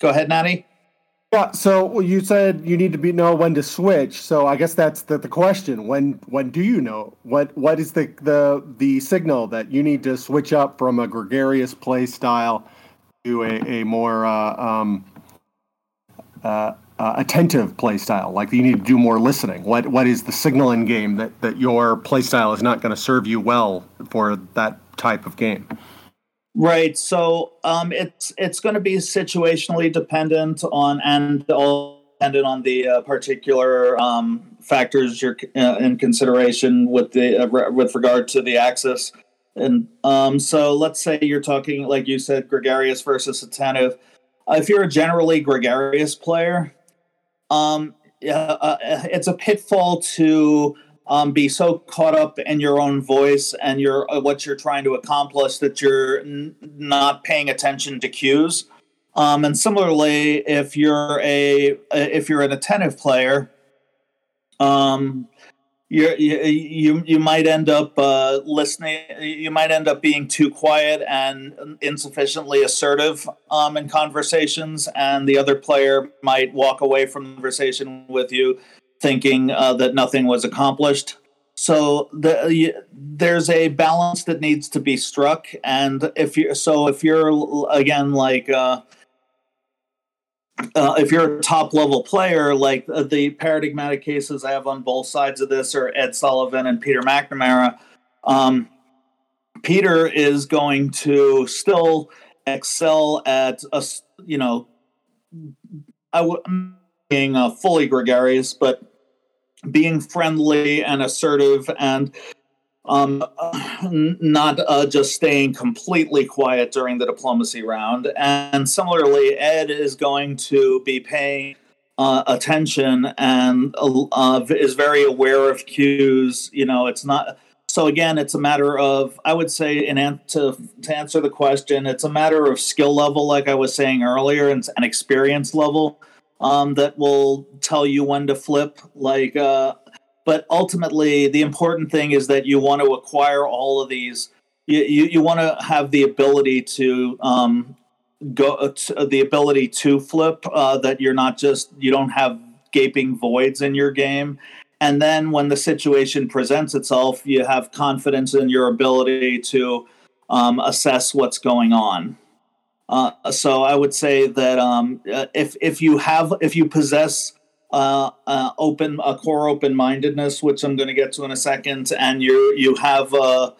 Go 0.00 0.10
ahead, 0.10 0.28
Natty. 0.28 0.66
Yeah, 1.34 1.50
so 1.50 1.98
you 1.98 2.20
said 2.20 2.62
you 2.64 2.76
need 2.76 2.92
to 2.92 2.98
be 2.98 3.10
know 3.10 3.34
when 3.34 3.54
to 3.54 3.62
switch. 3.64 4.22
So 4.22 4.46
I 4.46 4.54
guess 4.54 4.74
that's 4.74 5.02
the, 5.02 5.18
the 5.18 5.28
question. 5.28 5.88
When 5.88 6.12
when 6.26 6.50
do 6.50 6.62
you 6.62 6.80
know? 6.80 7.16
What 7.24 7.56
what 7.58 7.80
is 7.80 7.90
the 7.90 8.12
the 8.22 8.62
the 8.78 9.00
signal 9.00 9.48
that 9.48 9.72
you 9.72 9.82
need 9.82 10.04
to 10.04 10.16
switch 10.16 10.52
up 10.52 10.78
from 10.78 11.00
a 11.00 11.08
gregarious 11.08 11.74
play 11.74 12.06
style 12.06 12.68
to 13.24 13.42
a, 13.42 13.80
a 13.80 13.84
more 13.84 14.24
uh, 14.24 14.54
um, 14.54 15.04
uh, 16.44 16.74
uh, 17.00 17.14
attentive 17.16 17.76
play 17.78 17.98
style? 17.98 18.30
Like 18.30 18.52
you 18.52 18.62
need 18.62 18.78
to 18.78 18.84
do 18.84 18.96
more 18.96 19.18
listening. 19.18 19.64
What 19.64 19.88
what 19.88 20.06
is 20.06 20.22
the 20.22 20.32
signal 20.32 20.70
in 20.70 20.84
game 20.84 21.16
that, 21.16 21.40
that 21.40 21.56
your 21.56 21.96
play 21.96 22.22
style 22.22 22.52
is 22.52 22.62
not 22.62 22.80
going 22.80 22.94
to 22.94 23.00
serve 23.00 23.26
you 23.26 23.40
well 23.40 23.84
for 24.08 24.36
that 24.54 24.78
type 24.96 25.26
of 25.26 25.36
game? 25.36 25.66
Right. 26.54 26.96
So 26.96 27.54
um, 27.64 27.90
it's 27.90 28.32
it's 28.38 28.60
going 28.60 28.74
to 28.74 28.80
be 28.80 28.96
situationally 28.96 29.92
dependent 29.92 30.62
on 30.70 31.00
and 31.04 31.48
all 31.50 32.04
dependent 32.12 32.46
on 32.46 32.62
the 32.62 32.86
uh, 32.86 33.00
particular 33.00 34.00
um, 34.00 34.56
factors 34.60 35.20
you're 35.20 35.36
uh, 35.56 35.76
in 35.80 35.98
consideration 35.98 36.88
with 36.88 37.10
the 37.10 37.38
uh, 37.38 37.46
re- 37.48 37.70
with 37.70 37.94
regard 37.96 38.28
to 38.28 38.42
the 38.42 38.56
axis. 38.56 39.12
And 39.56 39.88
um, 40.04 40.38
so 40.38 40.74
let's 40.74 41.02
say 41.02 41.18
you're 41.20 41.40
talking 41.40 41.88
like 41.88 42.06
you 42.06 42.20
said, 42.20 42.48
gregarious 42.48 43.02
versus 43.02 43.42
attentive. 43.42 43.98
Uh, 44.46 44.54
if 44.54 44.68
you're 44.68 44.84
a 44.84 44.88
generally 44.88 45.40
gregarious 45.40 46.14
player, 46.14 46.72
um, 47.50 47.94
uh, 48.28 48.76
it's 48.80 49.26
a 49.26 49.34
pitfall 49.34 50.00
to 50.00 50.76
um, 51.06 51.32
be 51.32 51.48
so 51.48 51.78
caught 51.80 52.16
up 52.16 52.38
in 52.38 52.60
your 52.60 52.80
own 52.80 53.00
voice 53.00 53.54
and 53.62 53.80
your 53.80 54.10
uh, 54.12 54.20
what 54.20 54.46
you're 54.46 54.56
trying 54.56 54.84
to 54.84 54.94
accomplish 54.94 55.58
that 55.58 55.80
you're 55.80 56.20
n- 56.20 56.54
not 56.62 57.24
paying 57.24 57.50
attention 57.50 58.00
to 58.00 58.08
cues. 58.08 58.64
Um, 59.14 59.44
and 59.44 59.56
similarly, 59.56 60.38
if 60.48 60.76
you're 60.76 61.20
a 61.22 61.78
if 61.92 62.28
you're 62.28 62.42
an 62.42 62.52
attentive 62.52 62.96
player, 62.98 63.50
um, 64.60 65.28
you 65.90 66.08
you 66.16 67.02
you 67.06 67.18
might 67.18 67.46
end 67.46 67.68
up 67.68 67.98
uh, 67.98 68.40
listening. 68.44 69.04
You 69.20 69.50
might 69.50 69.70
end 69.70 69.86
up 69.86 70.00
being 70.00 70.26
too 70.26 70.50
quiet 70.50 71.02
and 71.06 71.76
insufficiently 71.82 72.62
assertive 72.62 73.28
um, 73.50 73.76
in 73.76 73.88
conversations, 73.88 74.88
and 74.96 75.28
the 75.28 75.36
other 75.36 75.54
player 75.54 76.10
might 76.22 76.52
walk 76.54 76.80
away 76.80 77.04
from 77.04 77.24
the 77.24 77.34
conversation 77.34 78.06
with 78.08 78.32
you 78.32 78.58
thinking 79.04 79.50
uh, 79.50 79.74
that 79.74 79.94
nothing 79.94 80.24
was 80.26 80.46
accomplished. 80.46 81.18
So 81.56 82.08
the, 82.14 82.74
there's 82.90 83.50
a 83.50 83.68
balance 83.68 84.24
that 84.24 84.40
needs 84.40 84.66
to 84.70 84.80
be 84.80 84.96
struck, 84.96 85.46
and 85.62 86.10
if 86.16 86.38
you 86.38 86.54
so 86.54 86.88
if 86.88 87.04
you're 87.04 87.68
again 87.70 88.12
like 88.12 88.48
uh, 88.48 88.80
uh, 90.74 90.94
if 90.96 91.12
you're 91.12 91.36
a 91.38 91.40
top 91.42 91.74
level 91.74 92.02
player, 92.02 92.54
like 92.54 92.86
uh, 92.92 93.02
the 93.02 93.30
paradigmatic 93.30 94.02
cases 94.02 94.42
I 94.42 94.52
have 94.52 94.66
on 94.66 94.80
both 94.82 95.06
sides 95.06 95.42
of 95.42 95.50
this 95.50 95.74
are 95.74 95.92
Ed 95.94 96.16
Sullivan 96.16 96.66
and 96.66 96.80
Peter 96.80 97.02
McNamara. 97.02 97.78
Um, 98.24 98.70
Peter 99.62 100.06
is 100.06 100.46
going 100.46 100.90
to 100.90 101.46
still 101.46 102.10
excel 102.46 103.22
at 103.26 103.62
a 103.70 103.84
you 104.24 104.38
know 104.38 104.66
I 106.12 106.20
w- 106.20 106.72
being 107.10 107.36
uh, 107.36 107.50
fully 107.50 107.86
gregarious, 107.86 108.54
but 108.54 108.82
being 109.70 110.00
friendly 110.00 110.84
and 110.84 111.02
assertive 111.02 111.68
and 111.78 112.14
um, 112.86 113.24
not 114.20 114.60
uh, 114.60 114.86
just 114.86 115.14
staying 115.14 115.54
completely 115.54 116.24
quiet 116.24 116.72
during 116.72 116.98
the 116.98 117.06
diplomacy 117.06 117.62
round. 117.62 118.12
And 118.16 118.68
similarly, 118.68 119.38
Ed 119.38 119.70
is 119.70 119.94
going 119.94 120.36
to 120.36 120.82
be 120.84 121.00
paying 121.00 121.56
uh, 121.96 122.24
attention 122.26 123.06
and 123.18 123.74
uh, 123.78 124.44
is 124.50 124.74
very 124.74 125.04
aware 125.04 125.50
of 125.50 125.64
cues. 125.66 126.50
You 126.52 126.66
know, 126.66 126.86
it's 126.86 127.04
not. 127.04 127.38
So 127.68 127.86
again, 127.86 128.18
it's 128.18 128.34
a 128.34 128.38
matter 128.38 128.78
of 128.78 129.18
I 129.24 129.32
would 129.32 129.50
say, 129.50 129.78
in 129.78 129.98
an, 129.98 130.20
to 130.28 130.56
to 130.82 130.96
answer 130.96 131.20
the 131.20 131.30
question, 131.30 131.86
it's 131.86 132.04
a 132.04 132.10
matter 132.10 132.46
of 132.46 132.60
skill 132.60 132.94
level, 132.94 133.26
like 133.26 133.48
I 133.48 133.54
was 133.54 133.74
saying 133.74 134.02
earlier, 134.02 134.48
and 134.48 134.66
an 134.76 134.84
experience 134.84 135.54
level 135.54 136.00
um, 136.40 136.74
that 136.74 136.98
will 136.98 137.46
tell 137.60 137.86
you 137.86 138.04
when 138.04 138.26
to 138.26 138.34
flip. 138.34 138.80
Like, 138.94 139.36
uh, 139.36 139.74
but 140.24 140.46
ultimately, 140.50 141.28
the 141.28 141.42
important 141.42 141.90
thing 141.90 142.12
is 142.12 142.26
that 142.28 142.46
you 142.46 142.58
want 142.58 142.82
to 142.82 142.92
acquire 142.92 143.46
all 143.46 143.80
of 143.80 143.88
these. 143.88 144.30
You 144.66 144.80
you, 144.82 145.04
you 145.04 145.22
want 145.22 145.40
to 145.40 145.56
have 145.62 145.90
the 145.90 146.02
ability 146.02 146.62
to 146.62 147.18
um, 147.20 147.76
go 148.32 148.54
uh, 148.54 148.72
to, 148.74 149.06
the 149.06 149.20
ability 149.20 149.68
to 149.68 150.00
flip. 150.00 150.44
Uh, 150.52 150.78
that 150.78 151.00
you're 151.00 151.14
not 151.14 151.38
just 151.38 151.70
you 151.78 151.90
don't 151.90 152.10
have 152.10 152.38
gaping 152.72 153.16
voids 153.16 153.62
in 153.62 153.74
your 153.74 153.90
game. 153.90 154.38
And 154.80 155.00
then 155.00 155.30
when 155.30 155.48
the 155.48 155.56
situation 155.56 156.28
presents 156.28 156.74
itself, 156.74 157.22
you 157.24 157.44
have 157.44 157.70
confidence 157.72 158.34
in 158.34 158.48
your 158.48 158.66
ability 158.66 159.38
to 159.38 159.86
um, 160.28 160.58
assess 160.58 161.14
what's 161.14 161.38
going 161.38 161.72
on. 161.72 162.18
Uh, 162.88 163.30
so 163.30 163.62
I 163.62 163.74
would 163.74 163.94
say 163.94 164.26
that 164.26 164.58
um, 164.58 165.00
uh, 165.12 165.26
if 165.34 165.56
if 165.60 165.80
you 165.80 165.98
have 165.98 166.34
if 166.40 166.54
you 166.54 166.68
possess 166.68 167.32
uh, 167.72 168.10
uh, 168.26 168.50
open 168.58 169.00
a 169.04 169.16
core 169.16 169.48
open 169.48 169.74
mindedness, 169.74 170.42
which 170.42 170.62
I'm 170.62 170.76
going 170.76 170.88
to 170.88 170.94
get 170.94 171.12
to 171.14 171.24
in 171.24 171.30
a 171.30 171.36
second, 171.36 171.92
and 171.98 172.22
you 172.22 172.54
you 172.56 172.74
have 172.76 173.12
a, 173.14 173.54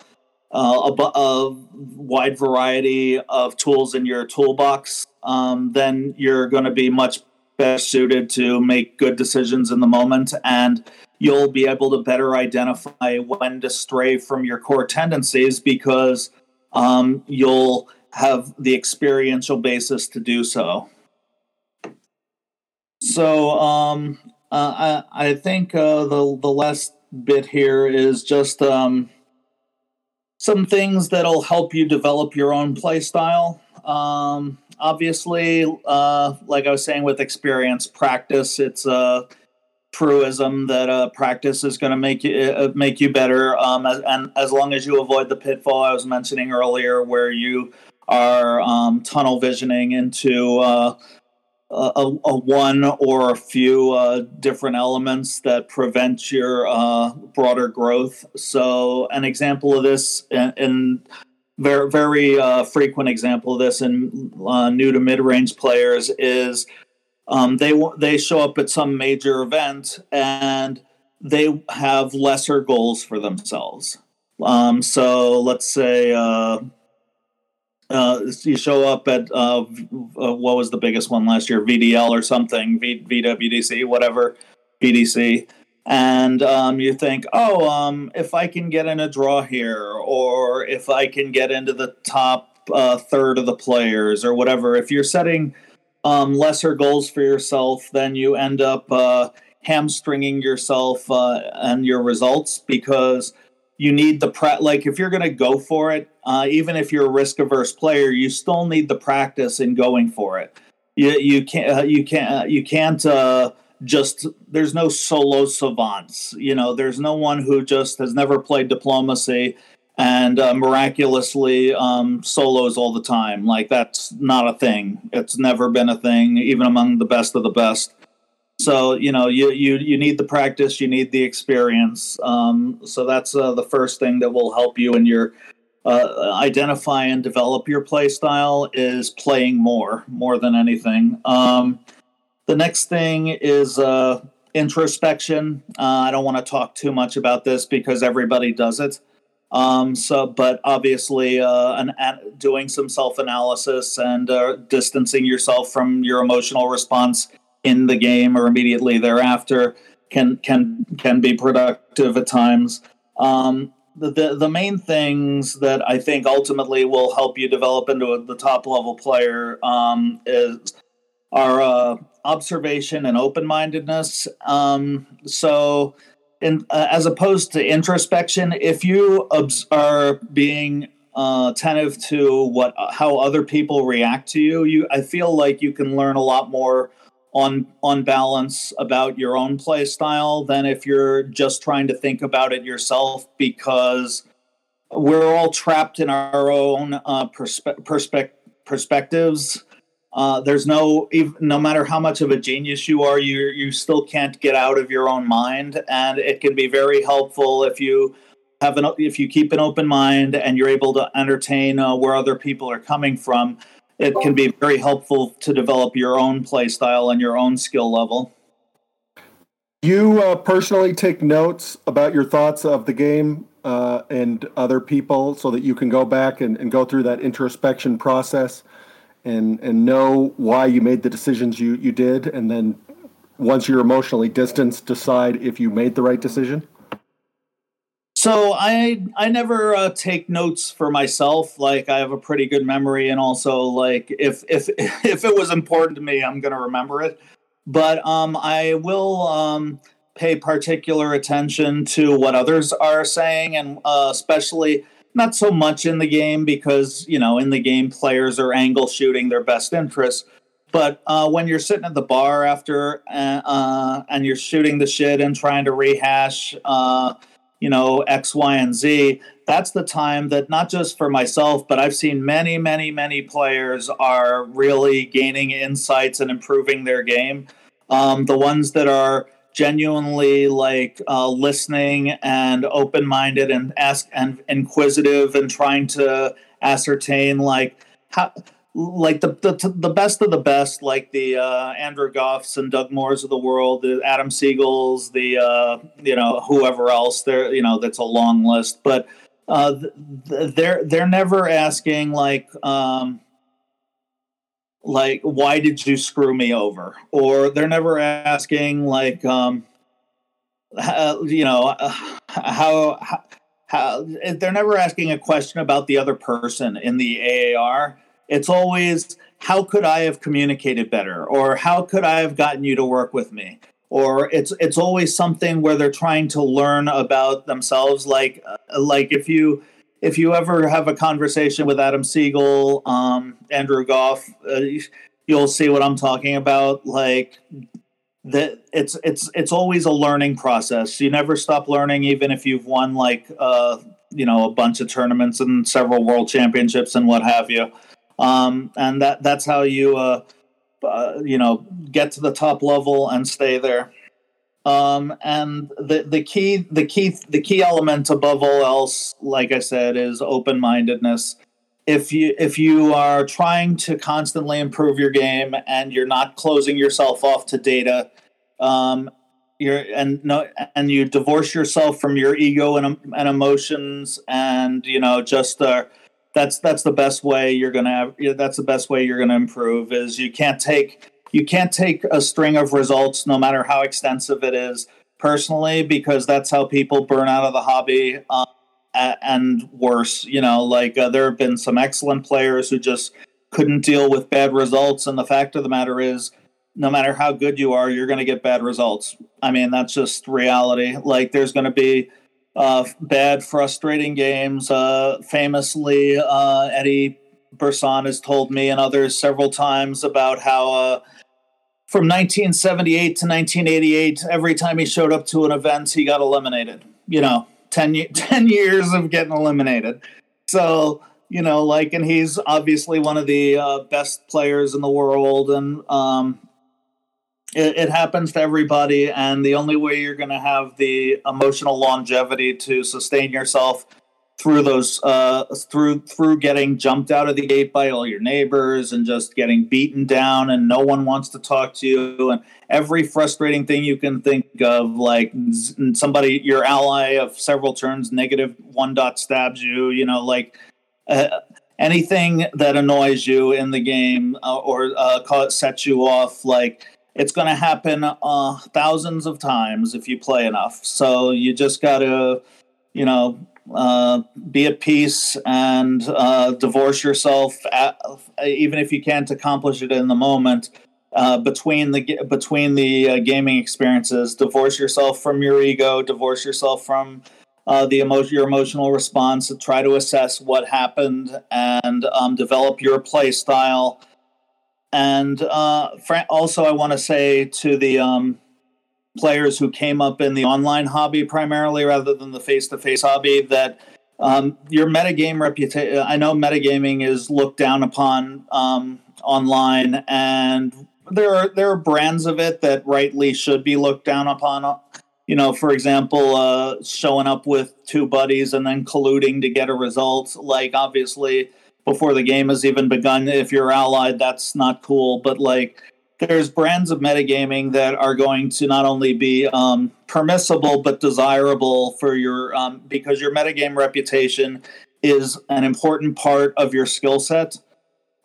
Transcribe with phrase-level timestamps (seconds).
[0.52, 1.50] a, a
[1.96, 7.22] wide variety of tools in your toolbox, um, then you're going to be much
[7.56, 10.84] better suited to make good decisions in the moment, and
[11.18, 16.30] you'll be able to better identify when to stray from your core tendencies because
[16.72, 20.88] um, you'll have the experiential basis to do so.
[23.00, 24.18] So um,
[24.50, 29.10] uh, I, I think uh, the the last bit here is just um,
[30.38, 33.60] some things that'll help you develop your own play style.
[33.84, 38.58] Um, obviously, uh, like I was saying, with experience, practice.
[38.58, 39.28] It's a
[39.92, 43.56] truism that uh, practice is going to make you uh, make you better.
[43.58, 47.72] Um, and as long as you avoid the pitfall I was mentioning earlier, where you
[48.08, 50.96] are um, tunnel visioning into uh,
[51.70, 58.24] a, a, one or a few uh, different elements that prevent your uh, broader growth.
[58.36, 61.06] So, an example of this, and
[61.58, 66.66] very very uh, frequent example of this in uh, new to mid range players is
[67.28, 70.82] um, they they show up at some major event and
[71.20, 73.98] they have lesser goals for themselves.
[74.42, 76.58] Um, so let's say uh,
[77.90, 82.10] uh, you show up at uh, uh, what was the biggest one last year, VDL
[82.10, 84.36] or something, v- VWDC, whatever,
[84.80, 85.48] BDC,
[85.86, 90.64] and um, you think, oh, um, if I can get in a draw here, or
[90.66, 94.90] if I can get into the top uh, third of the players, or whatever, if
[94.90, 95.54] you're setting
[96.04, 99.28] um, lesser goals for yourself, then you end up uh,
[99.62, 103.34] hamstringing yourself uh, and your results because
[103.78, 106.92] you need the pre like if you're going to go for it uh, even if
[106.92, 110.56] you're a risk averse player you still need the practice in going for it.
[110.96, 116.34] You, you can't uh, you can't uh, you can't uh, just there's no solo savants
[116.38, 119.56] you know there's no one who just has never played diplomacy
[119.96, 123.44] and uh, miraculously um, solos all the time.
[123.44, 124.98] Like that's not a thing.
[125.12, 127.94] It's never been a thing even among the best of the best
[128.58, 132.18] so you know you you you need the practice, you need the experience.
[132.22, 135.34] Um, so that's uh, the first thing that will help you in your
[135.84, 141.20] uh, identify and develop your play style is playing more more than anything.
[141.24, 141.80] Um,
[142.46, 145.62] the next thing is uh, introspection.
[145.78, 149.00] Uh, I don't want to talk too much about this because everybody does it.
[149.50, 151.92] Um, so, but obviously, uh, an,
[152.38, 157.28] doing some self analysis and uh, distancing yourself from your emotional response
[157.64, 159.74] in the game or immediately thereafter
[160.10, 162.82] can can can be productive at times.
[163.18, 168.22] Um, the the main things that I think ultimately will help you develop into a,
[168.22, 170.74] the top level player um, is
[171.32, 174.28] are uh, observation and open mindedness.
[174.46, 175.96] Um, so,
[176.40, 182.74] in, uh, as opposed to introspection, if you obs- are being uh, attentive to what
[182.92, 186.50] how other people react to you, you I feel like you can learn a lot
[186.50, 186.90] more
[187.34, 192.22] on on balance about your own play style than if you're just trying to think
[192.22, 194.22] about it yourself because
[194.92, 198.30] we're all trapped in our own uh, perspe- perspe-
[198.64, 199.64] perspectives.
[200.12, 201.08] Uh, there's no
[201.40, 204.78] no matter how much of a genius you are, you you still can't get out
[204.78, 208.14] of your own mind, and it can be very helpful if you
[208.60, 212.14] have an if you keep an open mind and you're able to entertain uh, where
[212.14, 213.58] other people are coming from
[213.98, 217.92] it can be very helpful to develop your own play style and your own skill
[217.92, 218.34] level.
[219.82, 225.34] You uh, personally take notes about your thoughts of the game uh, and other people
[225.34, 228.62] so that you can go back and, and go through that introspection process
[229.24, 232.26] and, and know why you made the decisions you, you did.
[232.26, 232.78] And then
[233.38, 236.66] once you're emotionally distanced, decide if you made the right decision.
[238.24, 241.58] So I I never uh, take notes for myself.
[241.58, 245.50] Like I have a pretty good memory, and also like if if if it was
[245.50, 247.20] important to me, I'm gonna remember it.
[247.66, 249.78] But um, I will um,
[250.14, 255.98] pay particular attention to what others are saying, and uh, especially not so much in
[255.98, 260.24] the game because you know in the game players are angle shooting their best interests.
[260.72, 264.86] But uh, when you're sitting at the bar after uh, uh and you're shooting the
[264.86, 267.12] shit and trying to rehash uh,
[267.64, 271.78] you know x y and z that's the time that not just for myself but
[271.78, 277.46] i've seen many many many players are really gaining insights and improving their game.
[277.90, 285.34] Um, the ones that are genuinely like uh, listening and open-minded and ask and inquisitive
[285.34, 288.32] and trying to ascertain like how
[288.74, 292.90] like the, the the best of the best, like the uh, Andrew Goffs and Doug
[292.90, 297.22] Moores of the world, the Adam Sigels, the uh, you know whoever else.
[297.22, 299.06] There, you know, that's a long list, but
[299.46, 299.76] uh,
[300.26, 303.20] they're they're never asking like um,
[304.82, 309.64] like why did you screw me over, or they're never asking like um,
[310.76, 313.18] how, you know how, how
[313.68, 319.16] how they're never asking a question about the other person in the AAR it's always,
[319.38, 321.24] how could I have communicated better?
[321.24, 323.60] Or how could I have gotten you to work with me?
[323.90, 328.06] Or it's it's always something where they're trying to learn about themselves.
[328.06, 329.62] Like uh, like if you
[330.02, 334.60] if you ever have a conversation with Adam Sigel, um, Andrew Goff, uh,
[335.26, 336.84] you'll see what I'm talking about.
[336.84, 337.38] Like
[338.24, 341.00] that, it's it's it's always a learning process.
[341.00, 343.78] You never stop learning, even if you've won like uh,
[344.10, 347.70] you know a bunch of tournaments and several world championships and what have you.
[348.18, 350.22] Um, and that that's how you uh,
[350.82, 353.92] uh, you know get to the top level and stay there.
[354.66, 359.58] Um, and the the key the key the key element above all else, like I
[359.58, 361.36] said, is open mindedness.
[361.86, 366.78] If you if you are trying to constantly improve your game and you're not closing
[366.78, 368.10] yourself off to data,
[368.58, 369.10] um,
[369.58, 374.98] you're and no and you divorce yourself from your ego and, and emotions and you
[374.98, 375.84] know just uh,
[376.34, 379.92] that's that's the best way you're gonna have that's the best way you're gonna improve
[379.92, 384.44] is you can't take you can't take a string of results no matter how extensive
[384.44, 384.86] it is
[385.18, 388.46] personally because that's how people burn out of the hobby um,
[388.94, 393.12] and worse you know like uh, there have been some excellent players who just
[393.50, 396.32] couldn't deal with bad results and the fact of the matter is
[396.76, 399.16] no matter how good you are you're going to get bad results.
[399.42, 400.96] I mean that's just reality.
[400.96, 402.10] Like there's going to be
[402.56, 404.70] uh, bad, frustrating games.
[404.70, 407.18] Uh, famously, uh, Edi
[407.56, 411.00] Birsan has told me and others several times about how uh,
[411.86, 416.84] from 1978 to 1988, every time he showed up to an event, he got eliminated.
[417.06, 420.00] You know, 10, 10 years of getting eliminated.
[420.48, 424.90] So, you know, like, and he's obviously one of the uh, best players in the
[424.90, 425.50] world.
[425.50, 426.38] And, um,
[427.54, 431.78] it, it, happens to everybody and the only way you're going to have the emotional
[431.78, 433.86] longevity to sustain yourself
[434.36, 438.92] through those uh, through through getting jumped out of the gate by all your neighbors
[438.92, 443.04] and just getting beaten down and no one wants to talk to you and every
[443.04, 445.32] frustrating thing you can think of like
[445.92, 450.58] somebody your ally of several turns negative one dot stabs you you know like
[451.08, 451.28] uh,
[451.78, 457.32] anything that annoys you in the game uh, or uh, sets you off like it's
[457.32, 460.84] going to happen uh, thousands of times if you play enough.
[460.84, 462.42] So you just got to,
[462.92, 463.38] you know,
[463.74, 467.98] uh, be at peace and uh, divorce yourself, at,
[468.44, 470.70] even if you can't accomplish it in the moment.
[471.12, 476.84] Uh, between the between the uh, gaming experiences, divorce yourself from your ego, divorce yourself
[476.84, 477.22] from
[477.68, 479.52] uh, the emotion, your emotional response.
[479.60, 484.00] Try to assess what happened and um, develop your play style
[484.94, 485.90] and uh,
[486.30, 488.38] also, I want to say to the um,
[489.18, 493.02] players who came up in the online hobby primarily rather than the face to face
[493.02, 493.80] hobby that
[494.20, 495.98] um, your metagame reputation.
[495.98, 502.24] I know metagaming is looked down upon um, online, and there are there are brands
[502.24, 504.78] of it that rightly should be looked down upon.
[505.26, 509.68] You know, for example, uh, showing up with two buddies and then colluding to get
[509.68, 510.36] a result.
[510.36, 511.50] Like, obviously,
[511.84, 513.28] before the game has even begun.
[513.28, 515.20] If you're allied, that's not cool.
[515.20, 515.80] But like,
[516.18, 521.92] there's brands of metagaming that are going to not only be um, permissible but desirable
[521.98, 524.62] for your um, because your metagame reputation
[525.02, 527.58] is an important part of your skill set.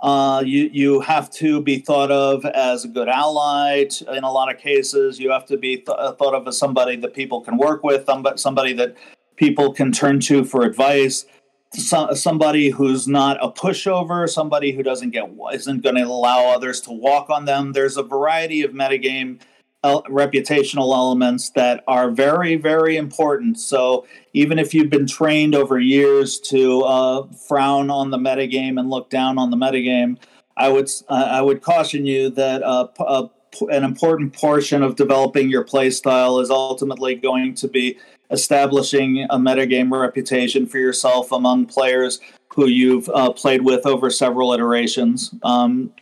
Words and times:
Uh, 0.01 0.41
you 0.45 0.69
you 0.71 1.01
have 1.01 1.29
to 1.29 1.61
be 1.61 1.79
thought 1.79 2.09
of 2.09 2.45
as 2.45 2.85
a 2.85 2.87
good 2.87 3.09
ally. 3.09 3.85
In 4.07 4.23
a 4.23 4.31
lot 4.31 4.53
of 4.53 4.61
cases, 4.61 5.19
you 5.19 5.29
have 5.31 5.45
to 5.47 5.57
be 5.57 5.75
th- 5.75 5.87
thought 6.17 6.33
of 6.33 6.47
as 6.47 6.57
somebody 6.57 6.95
that 6.95 7.13
people 7.13 7.41
can 7.41 7.57
work 7.57 7.83
with, 7.83 8.09
somebody 8.35 8.71
that 8.73 8.95
people 9.35 9.73
can 9.73 9.91
turn 9.91 10.19
to 10.21 10.45
for 10.45 10.63
advice 10.63 11.25
so, 11.73 12.13
somebody 12.13 12.69
who's 12.69 13.07
not 13.07 13.37
a 13.41 13.51
pushover, 13.51 14.27
somebody 14.27 14.71
who 14.71 14.83
doesn't 14.83 15.11
get 15.11 15.29
isn't 15.53 15.83
going 15.83 15.95
to 15.95 16.03
allow 16.03 16.47
others 16.47 16.81
to 16.81 16.91
walk 16.91 17.29
on 17.29 17.45
them. 17.45 17.73
There's 17.73 17.97
a 17.97 18.03
variety 18.03 18.63
of 18.63 18.71
metagame 18.71 19.39
reputational 19.83 20.93
elements 20.93 21.51
that 21.51 21.83
are 21.87 22.11
very 22.11 22.55
very 22.55 22.97
important. 22.97 23.57
So 23.59 24.05
even 24.33 24.59
if 24.59 24.73
you've 24.73 24.89
been 24.89 25.07
trained 25.07 25.55
over 25.55 25.79
years 25.79 26.37
to 26.49 26.81
uh, 26.81 27.27
frown 27.47 27.89
on 27.89 28.11
the 28.11 28.17
metagame 28.17 28.79
and 28.79 28.89
look 28.89 29.09
down 29.09 29.37
on 29.37 29.51
the 29.51 29.57
metagame, 29.57 30.17
I 30.57 30.69
would 30.69 30.89
uh, 31.07 31.27
I 31.31 31.41
would 31.41 31.61
caution 31.61 32.05
you 32.05 32.29
that 32.31 32.61
uh, 32.63 32.87
uh, 32.99 33.27
an 33.69 33.83
important 33.83 34.33
portion 34.33 34.83
of 34.83 34.95
developing 34.95 35.49
your 35.49 35.63
play 35.63 35.89
style 35.89 36.39
is 36.39 36.49
ultimately 36.49 37.15
going 37.15 37.53
to 37.55 37.67
be 37.67 37.97
establishing 38.31 39.25
a 39.29 39.37
metagame 39.37 39.91
reputation 39.91 40.65
for 40.65 40.77
yourself 40.77 41.31
among 41.31 41.65
players 41.65 42.19
who 42.53 42.67
you've 42.67 43.09
uh, 43.09 43.31
played 43.31 43.63
with 43.63 43.85
over 43.85 44.09
several 44.09 44.53
iterations. 44.53 45.33
Um, 45.43 45.93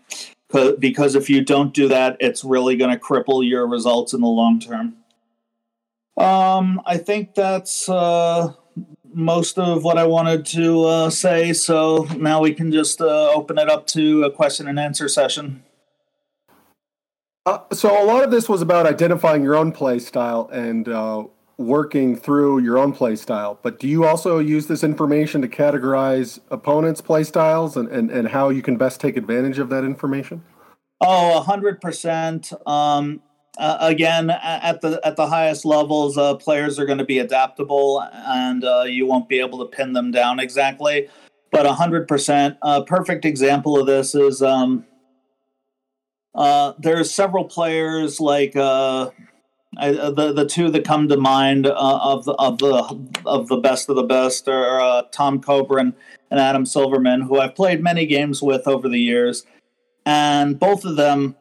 because 0.80 1.16
if 1.16 1.30
you 1.30 1.44
don't 1.44 1.74
do 1.74 1.88
that, 1.90 2.18
it's 2.20 2.44
really 2.44 2.78
going 2.78 2.92
to 2.92 2.98
cripple 2.98 3.48
your 3.48 3.68
results 3.68 4.14
in 4.14 4.22
the 4.22 4.28
long 4.28 4.60
term. 4.60 4.96
Um, 6.18 6.82
I 6.86 6.98
think 6.98 7.36
that's 7.36 7.88
uh, 7.90 8.54
most 9.14 9.60
of 9.60 9.84
what 9.84 9.98
I 9.98 10.06
wanted 10.06 10.46
to 10.48 10.84
uh, 10.84 11.10
say. 11.10 11.54
So 11.54 12.08
now 12.18 12.42
we 12.42 12.54
can 12.54 12.72
just 12.72 13.02
uh, 13.02 13.32
open 13.32 13.58
it 13.58 13.70
up 13.70 13.88
to 13.88 14.24
a 14.24 14.32
question 14.32 14.68
and 14.68 14.80
answer 14.80 15.08
session. 15.08 15.64
Uh, 17.46 17.60
so 17.72 18.02
a 18.02 18.06
lot 18.06 18.24
of 18.24 18.32
this 18.32 18.50
was 18.50 18.62
about 18.62 18.86
identifying 18.86 19.44
your 19.44 19.56
own 19.56 19.72
play 19.72 20.00
style 20.00 20.50
and 20.52 20.90
uh, 20.90 21.24
working 21.58 22.16
through 22.16 22.60
your 22.60 22.78
own 22.78 22.94
play 22.94 23.16
style, 23.16 23.60
but 23.64 23.80
do 23.80 23.88
you 23.88 24.06
also 24.06 24.40
use 24.40 24.68
this 24.68 24.84
information 24.84 25.42
to 25.42 25.48
categorize 25.48 26.40
opponents' 26.52 27.02
play 27.02 27.24
styles 27.24 27.76
and, 27.76 27.88
and, 27.90 28.12
and 28.12 28.28
how 28.28 28.50
you 28.50 28.62
can 28.62 28.78
best 28.78 29.02
take 29.02 29.18
advantage 29.18 29.58
of 29.58 29.70
that 29.70 29.84
information? 29.84 30.44
Oh, 31.02 31.42
hundred 31.42 31.82
percent. 31.82 32.52
Um, 32.66 33.22
uh, 33.58 33.78
again, 33.80 34.30
at 34.30 34.82
the 34.82 35.00
at 35.04 35.16
the 35.16 35.28
highest 35.28 35.66
levels, 35.66 36.18
uh, 36.18 36.36
players 36.36 36.78
are 36.80 36.86
going 36.86 36.98
to 37.00 37.06
be 37.06 37.20
adaptable, 37.20 38.04
and 38.14 38.64
uh, 38.64 38.84
you 38.84 39.06
won't 39.06 39.28
be 39.28 39.40
able 39.40 39.60
to 39.60 39.66
pin 39.66 39.94
them 39.94 40.12
down 40.12 40.40
exactly. 40.40 41.08
But 41.52 41.66
hundred 41.66 42.08
percent. 42.08 42.58
A 42.62 42.84
perfect 42.84 43.26
example 43.26 43.80
of 43.80 43.88
this 43.88 44.14
is 44.14 44.42
um, 44.42 44.86
uh, 46.36 46.74
there's 46.78 47.12
several 47.12 47.46
players 47.46 48.20
like 48.20 48.56
uh, 48.56 49.10
I, 49.78 49.90
uh, 49.90 50.12
the 50.12 50.34
the 50.34 50.46
two 50.46 50.70
that 50.72 50.86
come 50.86 51.08
to 51.08 51.18
mind 51.18 51.68
uh, 51.68 51.74
of 51.76 52.26
the 52.26 52.34
of 52.34 52.58
the 52.58 53.00
of 53.26 53.48
the 53.48 53.58
best 53.58 53.90
of 53.90 53.96
the 53.96 54.04
best 54.04 54.48
are 54.48 54.80
uh, 54.80 55.04
Tom 55.12 55.42
Kobrin 55.42 55.94
and 56.32 56.40
Adam 56.40 56.66
Silverman, 56.66 57.22
who 57.22 57.40
I've 57.40 57.56
played 57.56 57.82
many 57.82 58.06
games 58.06 58.42
with 58.42 58.68
over 58.68 58.90
the 58.90 59.00
years, 59.00 59.46
and 60.06 60.60
both 60.60 60.84
of 60.84 60.96
them 60.96 61.36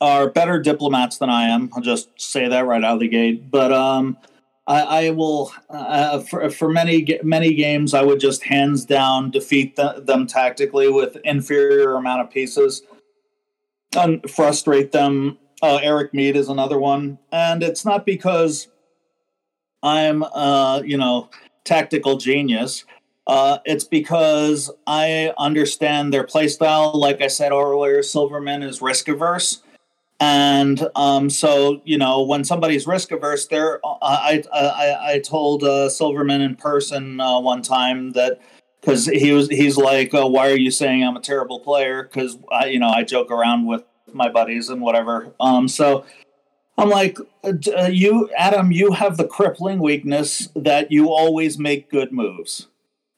are 0.00 0.28
better 0.28 0.60
diplomats 0.60 1.18
than 1.18 1.30
I 1.30 1.44
am. 1.48 1.70
I'll 1.74 1.82
just 1.82 2.08
say 2.20 2.48
that 2.48 2.66
right 2.66 2.84
out 2.84 2.94
of 2.94 3.00
the 3.00 3.08
gate. 3.08 3.50
But 3.50 3.72
um, 3.72 4.18
I, 4.66 5.06
I 5.06 5.10
will 5.10 5.52
uh, 5.70 6.20
for 6.20 6.50
for 6.50 6.70
many 6.70 7.18
many 7.22 7.54
games 7.54 7.94
I 7.94 8.02
would 8.02 8.20
just 8.20 8.44
hands 8.44 8.84
down 8.84 9.30
defeat 9.30 9.76
the, 9.76 10.02
them 10.04 10.26
tactically 10.26 10.90
with 10.90 11.16
inferior 11.24 11.94
amount 11.94 12.22
of 12.22 12.30
pieces 12.30 12.82
and 13.96 14.28
frustrate 14.30 14.92
them. 14.92 15.38
Uh, 15.64 15.80
Eric 15.82 16.12
Mead 16.12 16.36
is 16.36 16.50
another 16.50 16.78
one, 16.78 17.18
and 17.32 17.62
it's 17.62 17.86
not 17.86 18.04
because 18.04 18.68
I'm 19.82 20.22
uh, 20.22 20.82
you 20.84 20.98
know 20.98 21.30
tactical 21.64 22.18
genius. 22.18 22.84
Uh, 23.26 23.56
it's 23.64 23.84
because 23.84 24.70
I 24.86 25.32
understand 25.38 26.12
their 26.12 26.24
playstyle. 26.24 26.94
Like 26.94 27.22
I 27.22 27.28
said 27.28 27.50
earlier, 27.50 28.02
Silverman 28.02 28.62
is 28.62 28.82
risk 28.82 29.08
averse 29.08 29.62
and 30.20 30.86
um, 30.96 31.30
so 31.30 31.80
you 31.86 31.96
know 31.96 32.22
when 32.22 32.44
somebody's 32.44 32.86
risk 32.86 33.10
averse 33.10 33.46
there 33.46 33.80
uh, 33.84 33.96
i 34.00 34.42
i 34.52 35.14
i 35.14 35.18
told 35.18 35.64
uh, 35.64 35.88
silverman 35.88 36.40
in 36.40 36.54
person 36.54 37.20
uh, 37.20 37.40
one 37.40 37.62
time 37.62 38.12
that 38.12 38.38
because 38.80 39.06
he 39.06 39.32
was 39.32 39.48
he's 39.48 39.76
like 39.76 40.14
oh, 40.14 40.26
why 40.26 40.48
are 40.50 40.56
you 40.56 40.70
saying 40.70 41.02
i'm 41.02 41.16
a 41.16 41.20
terrible 41.20 41.58
player 41.58 42.04
because 42.04 42.38
i 42.52 42.66
you 42.66 42.78
know 42.78 42.88
i 42.88 43.02
joke 43.02 43.30
around 43.30 43.66
with 43.66 43.82
my 44.12 44.28
buddies 44.28 44.68
and 44.68 44.80
whatever 44.80 45.32
um 45.40 45.66
so 45.66 46.04
i'm 46.78 46.88
like 46.88 47.18
uh, 47.42 47.52
uh, 47.78 47.88
you 47.90 48.30
adam 48.36 48.70
you 48.70 48.92
have 48.92 49.16
the 49.16 49.26
crippling 49.26 49.78
weakness 49.78 50.48
that 50.54 50.92
you 50.92 51.10
always 51.10 51.58
make 51.58 51.90
good 51.90 52.12
moves 52.12 52.68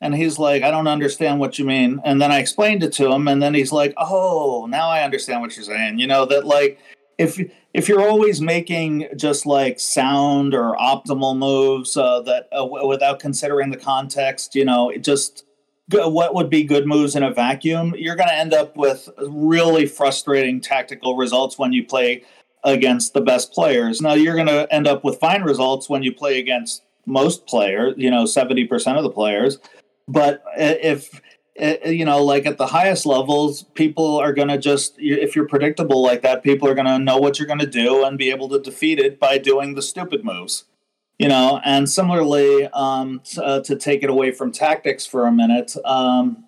and 0.01 0.15
he's 0.15 0.39
like, 0.39 0.63
I 0.63 0.71
don't 0.71 0.89
understand 0.89 1.41
what 1.41 1.59
you 1.59 1.65
mean. 1.65 2.01
And 2.05 2.21
then 2.21 2.31
I 2.31 2.39
explained 2.39 2.83
it 2.83 2.93
to 2.95 3.11
him, 3.11 3.29
and 3.29 3.43
then 3.43 3.55
he's 3.55 3.73
like, 3.73 3.95
Oh, 3.97 4.67
now 4.69 4.89
I 4.89 5.03
understand 5.03 5.41
what 5.41 5.57
you're 5.57 5.65
saying. 5.65 5.99
You 5.99 6.07
know 6.07 6.27
that 6.27 6.47
like 6.47 6.79
if 7.19 7.41
if 7.73 7.89
you're 7.89 8.07
always 8.07 8.41
making 8.41 9.09
just 9.17 9.47
like 9.47 9.81
sound 9.81 10.55
or 10.55 10.77
optimal 10.77 11.37
moves 11.37 11.97
uh, 11.97 12.21
that 12.23 12.49
uh, 12.53 12.59
w- 12.59 12.87
without 12.87 13.21
considering 13.21 13.71
the 13.71 13.77
context, 13.77 14.55
you 14.55 14.65
know, 14.65 14.91
it 14.91 15.03
just 15.03 15.45
what 15.91 16.35
would 16.35 16.51
be 16.51 16.65
good 16.65 16.87
moves 16.87 17.15
in 17.15 17.23
a 17.23 17.33
vacuum, 17.33 17.95
you're 17.97 18.17
going 18.17 18.29
to 18.29 18.35
end 18.35 18.53
up 18.53 18.77
with 18.77 19.09
really 19.19 19.87
frustrating 19.87 20.61
tactical 20.61 21.17
results 21.17 21.59
when 21.59 21.73
you 21.73 21.85
play 21.85 22.25
against 22.65 23.15
the 23.15 23.21
best 23.21 23.53
players. 23.53 24.01
Now 24.01 24.15
you're 24.15 24.35
going 24.35 24.49
to 24.49 24.73
end 24.73 24.89
up 24.89 25.05
with 25.05 25.21
fine 25.21 25.43
results 25.43 25.89
when 25.89 26.03
you 26.03 26.13
play 26.13 26.39
against 26.39 26.83
most 27.07 27.47
players, 27.47 27.95
you 27.97 28.11
know, 28.11 28.25
70% 28.25 28.97
of 28.97 29.05
the 29.05 29.11
players 29.11 29.59
but 30.09 30.45
if 30.57 31.21
you 31.59 32.05
know, 32.05 32.23
like 32.23 32.45
at 32.45 32.59
the 32.59 32.67
highest 32.67 33.07
levels, 33.07 33.63
people 33.75 34.19
are 34.19 34.35
going 34.35 34.49
to 34.49 34.59
just, 34.59 34.95
if 34.99 35.35
you're 35.35 35.49
predictable 35.49 36.03
like 36.03 36.21
that, 36.21 36.43
people 36.43 36.69
are 36.69 36.75
going 36.75 36.87
to 36.87 36.99
know 36.99 37.17
what 37.17 37.39
you're 37.39 37.47
going 37.47 37.59
to 37.59 37.67
do 37.67 38.05
and 38.05 38.19
be 38.19 38.31
able 38.31 38.49
to 38.51 38.61
defeat 38.61 38.99
it 38.99 39.19
by 39.19 39.39
doing 39.39 39.75
the 39.75 39.81
stupid 39.81 40.23
moves. 40.23 40.65
You 41.19 41.29
know, 41.29 41.61
and 41.65 41.89
similarly, 41.89 42.67
um, 42.75 43.23
uh, 43.39 43.61
to 43.61 43.77
take 43.77 44.03
it 44.03 44.11
away 44.11 44.33
from 44.33 44.53
tactics 44.53 45.07
for 45.07 45.27
a 45.27 45.33
minute, 45.33 45.75
um, 45.87 46.45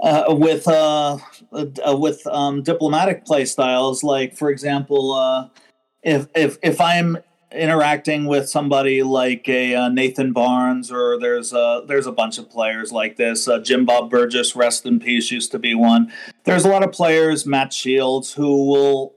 uh, 0.00 0.24
with 0.28 0.66
uh, 0.66 1.18
uh 1.52 1.96
with 1.96 2.26
um, 2.26 2.62
diplomatic 2.62 3.24
play 3.24 3.44
styles, 3.44 4.02
like 4.02 4.36
for 4.36 4.50
example, 4.50 5.12
uh, 5.12 5.48
if 6.02 6.26
if 6.34 6.58
if 6.62 6.80
I'm 6.80 7.18
interacting 7.52 8.24
with 8.26 8.48
somebody 8.48 9.02
like 9.02 9.48
a 9.48 9.74
uh, 9.74 9.88
Nathan 9.88 10.32
Barnes, 10.32 10.90
or 10.90 11.18
there's 11.18 11.52
a 11.52 11.84
there's 11.86 12.06
a 12.06 12.12
bunch 12.12 12.38
of 12.38 12.50
players 12.50 12.92
like 12.92 13.16
this. 13.16 13.48
Jim 13.62 13.84
Bob 13.84 14.10
Burgess, 14.10 14.56
rest 14.56 14.84
in 14.86 15.00
peace, 15.00 15.30
used 15.30 15.52
to 15.52 15.58
be 15.58 15.74
one. 15.74 16.12
There's 16.44 16.64
a 16.64 16.68
lot 16.68 16.82
of 16.82 16.92
players, 16.92 17.46
Matt 17.46 17.72
Shields, 17.72 18.32
who 18.32 18.68
will 18.68 19.13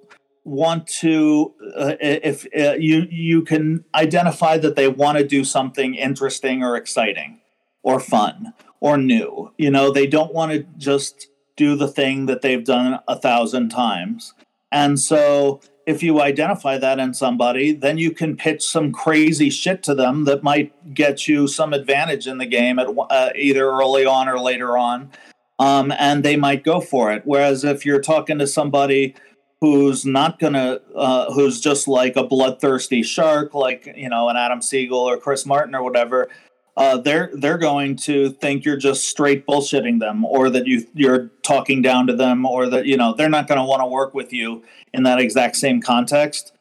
want 0.48 0.88
to 0.88 1.54
uh, 1.76 1.96
if 2.00 2.48
uh, 2.58 2.76
you 2.80 3.06
you 3.10 3.42
can 3.44 3.84
identify 3.94 4.58
that 4.58 4.76
they 4.76 4.88
want 4.88 5.18
to 5.18 5.28
do 5.28 5.44
something 5.44 5.94
interesting 5.96 6.64
or 6.64 6.78
exciting 6.78 7.40
or 7.84 8.00
fun 8.00 8.54
or 8.80 8.98
new. 8.98 9.52
You 9.58 9.70
know, 9.70 9.92
they 9.92 10.08
don't 10.08 10.34
want 10.34 10.54
to 10.54 10.66
just 10.78 11.28
do 11.58 11.76
the 11.76 11.88
thing 11.88 12.28
that 12.28 12.42
they've 12.42 12.64
done 12.64 13.00
a 13.08 13.20
thousand 13.20 13.70
times, 13.70 14.34
and 14.72 15.00
so 15.00 15.60
if 15.86 16.04
you 16.04 16.22
identify 16.22 16.78
that 16.78 17.00
in 17.00 17.14
somebody, 17.14 17.72
then 17.72 17.98
you 17.98 18.12
can 18.12 18.36
pitch 18.36 18.62
some 18.62 18.92
crazy 18.92 19.50
shit 19.50 19.84
to 19.84 19.96
them 19.96 20.26
that 20.26 20.44
might 20.44 20.94
get 20.94 21.30
you 21.30 21.48
some 21.48 21.72
advantage 21.72 22.28
in 22.28 22.38
the 22.38 22.46
game 22.46 22.78
at 22.78 22.88
uh, 23.10 23.30
either 23.36 23.70
early 23.70 24.06
on 24.06 24.28
or 24.28 24.40
later 24.40 24.78
on, 24.78 25.10
um, 25.60 25.94
and 25.98 26.24
they 26.24 26.36
might 26.36 26.64
go 26.64 26.80
for 26.82 27.12
it. 27.12 27.22
Whereas 27.26 27.64
if 27.64 27.86
you're 27.86 28.02
talking 28.02 28.38
to 28.40 28.48
somebody 28.48 29.16
who's 29.62 30.06
not 30.06 30.40
gonna, 30.40 30.80
uh, 30.96 31.32
who's 31.34 31.60
just 31.60 31.88
like 31.88 32.16
a 32.16 32.24
bloodthirsty 32.24 33.04
shark, 33.04 33.54
like 33.54 33.92
you 33.96 34.10
know 34.10 34.30
an 34.30 34.38
Adam 34.38 34.62
Sigel 34.62 35.00
or 35.00 35.18
Chris 35.18 35.46
Martin 35.46 35.76
or 35.76 35.84
whatever, 35.84 36.30
uh, 36.78 36.96
they're 36.96 37.32
they're 37.34 37.58
going 37.58 37.96
to 37.96 38.30
think 38.34 38.64
you're 38.64 38.78
just 38.78 39.10
straight 39.10 39.48
bullshitting 39.48 40.00
them, 40.00 40.24
or 40.24 40.50
that 40.52 40.68
you 40.68 40.86
you're 40.94 41.32
talking 41.42 41.82
down 41.82 42.06
to 42.06 42.16
them, 42.16 42.46
or 42.46 42.68
that 42.70 42.86
you 42.86 42.96
know 42.96 43.16
they're 43.16 43.30
not 43.30 43.48
going 43.48 43.60
to 43.60 43.66
want 43.66 43.82
to 43.82 43.88
work 43.88 44.14
with 44.14 44.32
you 44.32 44.64
in 44.94 45.04
that 45.04 45.20
exact 45.20 45.56
same 45.56 45.82
context. 45.82 46.54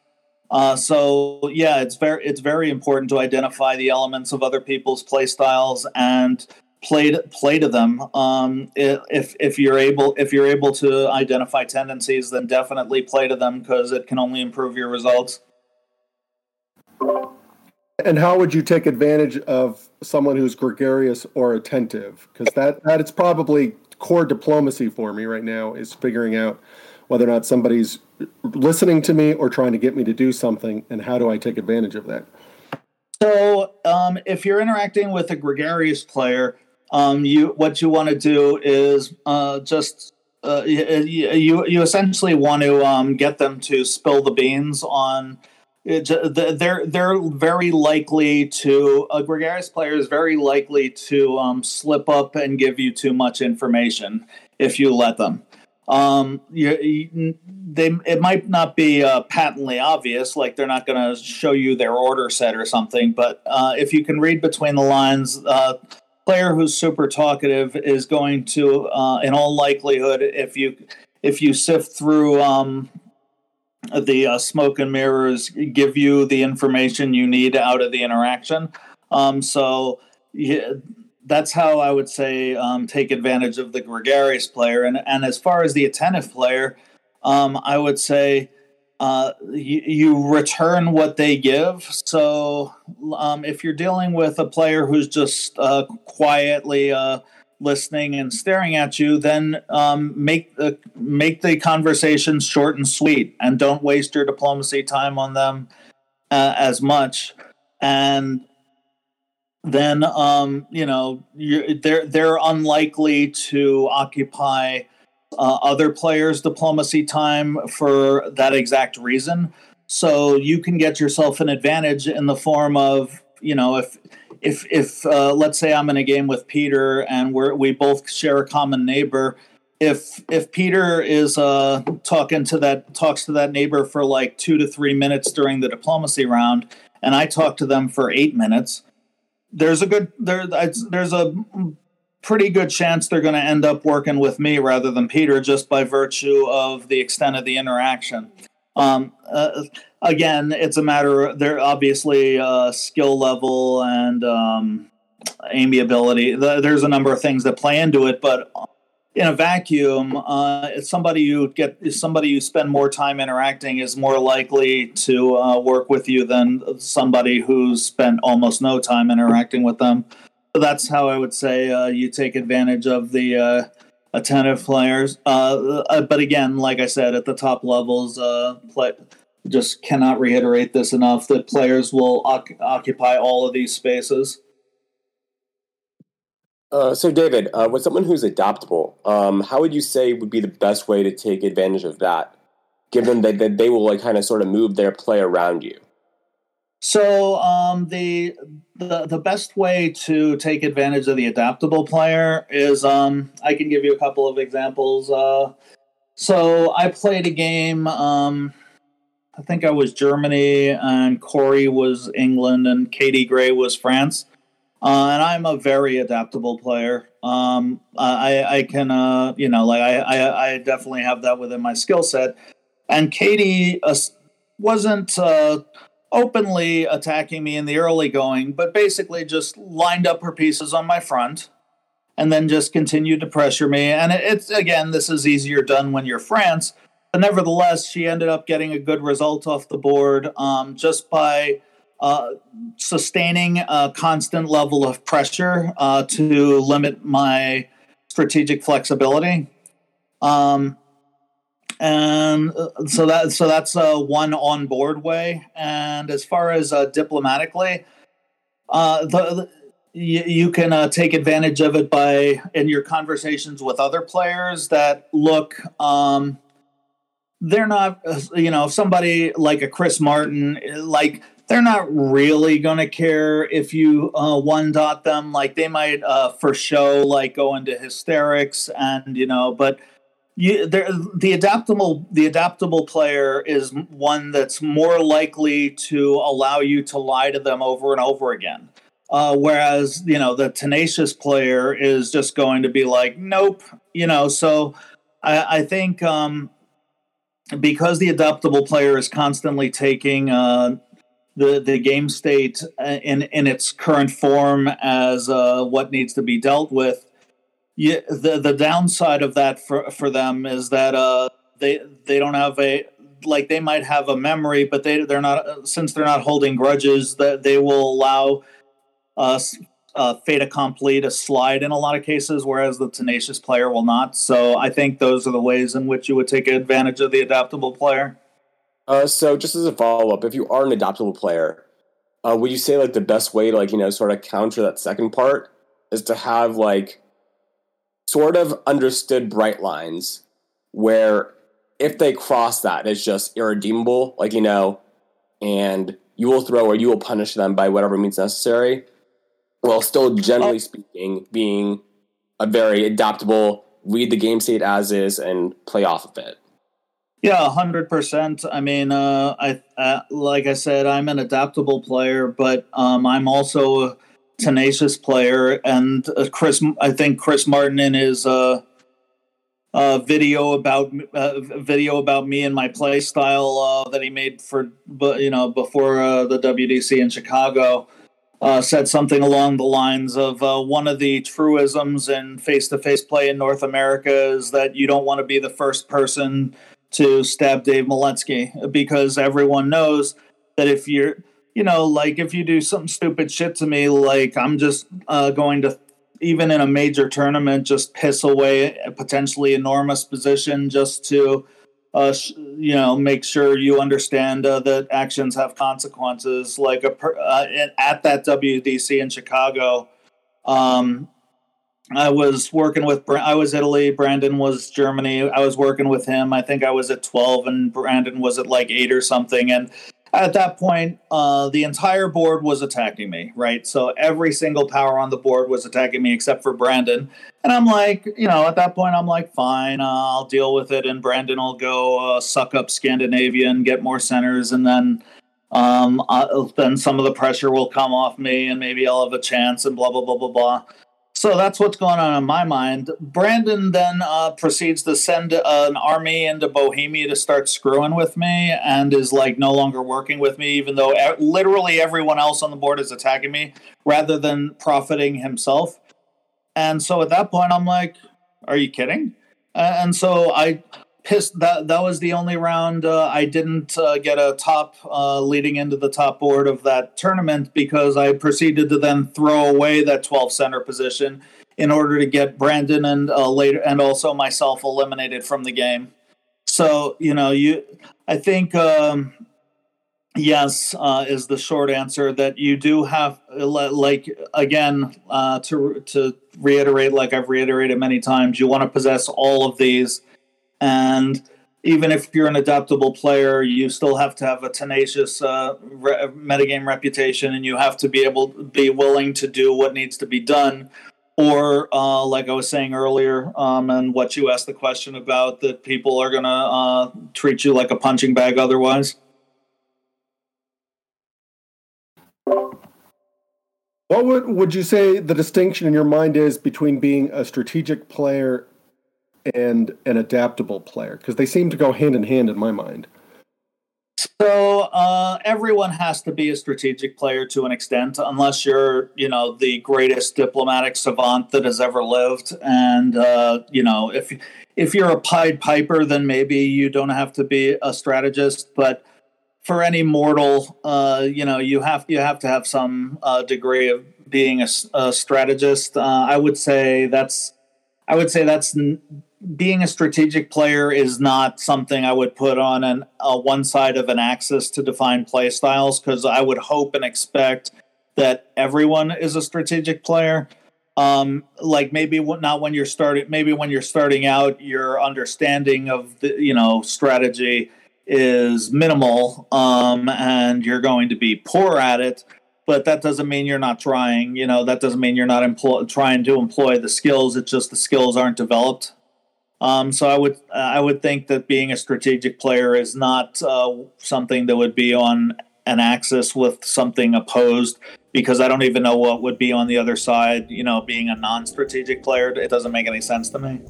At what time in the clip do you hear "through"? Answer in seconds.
71.97-72.41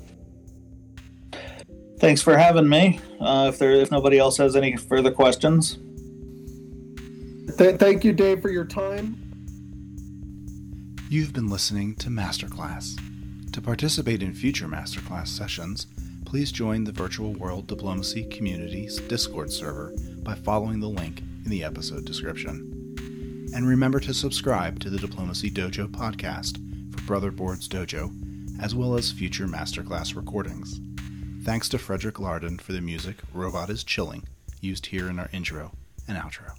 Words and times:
Thanks 1.99 2.21
for 2.21 2.37
having 2.37 2.69
me. 2.69 2.99
Uh, 3.19 3.49
if 3.51 3.57
there 3.57 3.71
if 3.71 3.89
nobody 3.89 4.19
else 4.19 4.37
has 4.37 4.55
any 4.55 4.75
further 4.75 5.11
questions, 5.11 5.79
Th- 7.57 7.77
thank 7.77 8.03
you, 8.03 8.13
Dave, 8.13 8.41
for 8.41 8.49
your 8.49 8.65
time. 8.65 9.17
You've 11.09 11.33
been 11.33 11.49
listening 11.49 11.95
to 11.95 12.09
Masterclass. 12.09 12.99
To 13.57 13.61
participate 13.63 14.21
in 14.21 14.35
future 14.35 14.67
masterclass 14.67 15.29
sessions, 15.29 15.87
please 16.25 16.51
join 16.51 16.83
the 16.83 16.91
Virtual 16.91 17.33
World 17.33 17.65
Diplomacy 17.65 18.25
Community's 18.25 18.97
Discord 18.97 19.51
server 19.51 19.95
by 20.19 20.35
following 20.35 20.79
the 20.79 20.87
link 20.87 21.23
in 21.43 21.49
the 21.49 21.63
episode 21.63 22.05
description. 22.05 23.49
And 23.55 23.67
remember 23.67 23.99
to 24.01 24.13
subscribe 24.13 24.79
to 24.81 24.91
the 24.91 24.99
Diplomacy 24.99 25.49
Dojo 25.49 25.87
podcast 25.87 26.57
for 26.93 27.01
Brother 27.07 27.31
Boards 27.31 27.67
Dojo, 27.67 28.11
as 28.61 28.75
well 28.75 28.93
as 28.93 29.11
future 29.11 29.47
masterclass 29.47 30.15
recordings. 30.15 30.79
Thanks 31.43 31.67
to 31.69 31.79
Frederick 31.79 32.19
Lardon 32.19 32.59
for 32.59 32.73
the 32.73 32.81
music 32.81 33.15
Robot 33.33 33.71
is 33.71 33.83
Chilling, 33.83 34.27
used 34.61 34.85
here 34.85 35.09
in 35.09 35.17
our 35.17 35.29
intro 35.33 35.71
and 36.07 36.15
outro. 36.15 36.56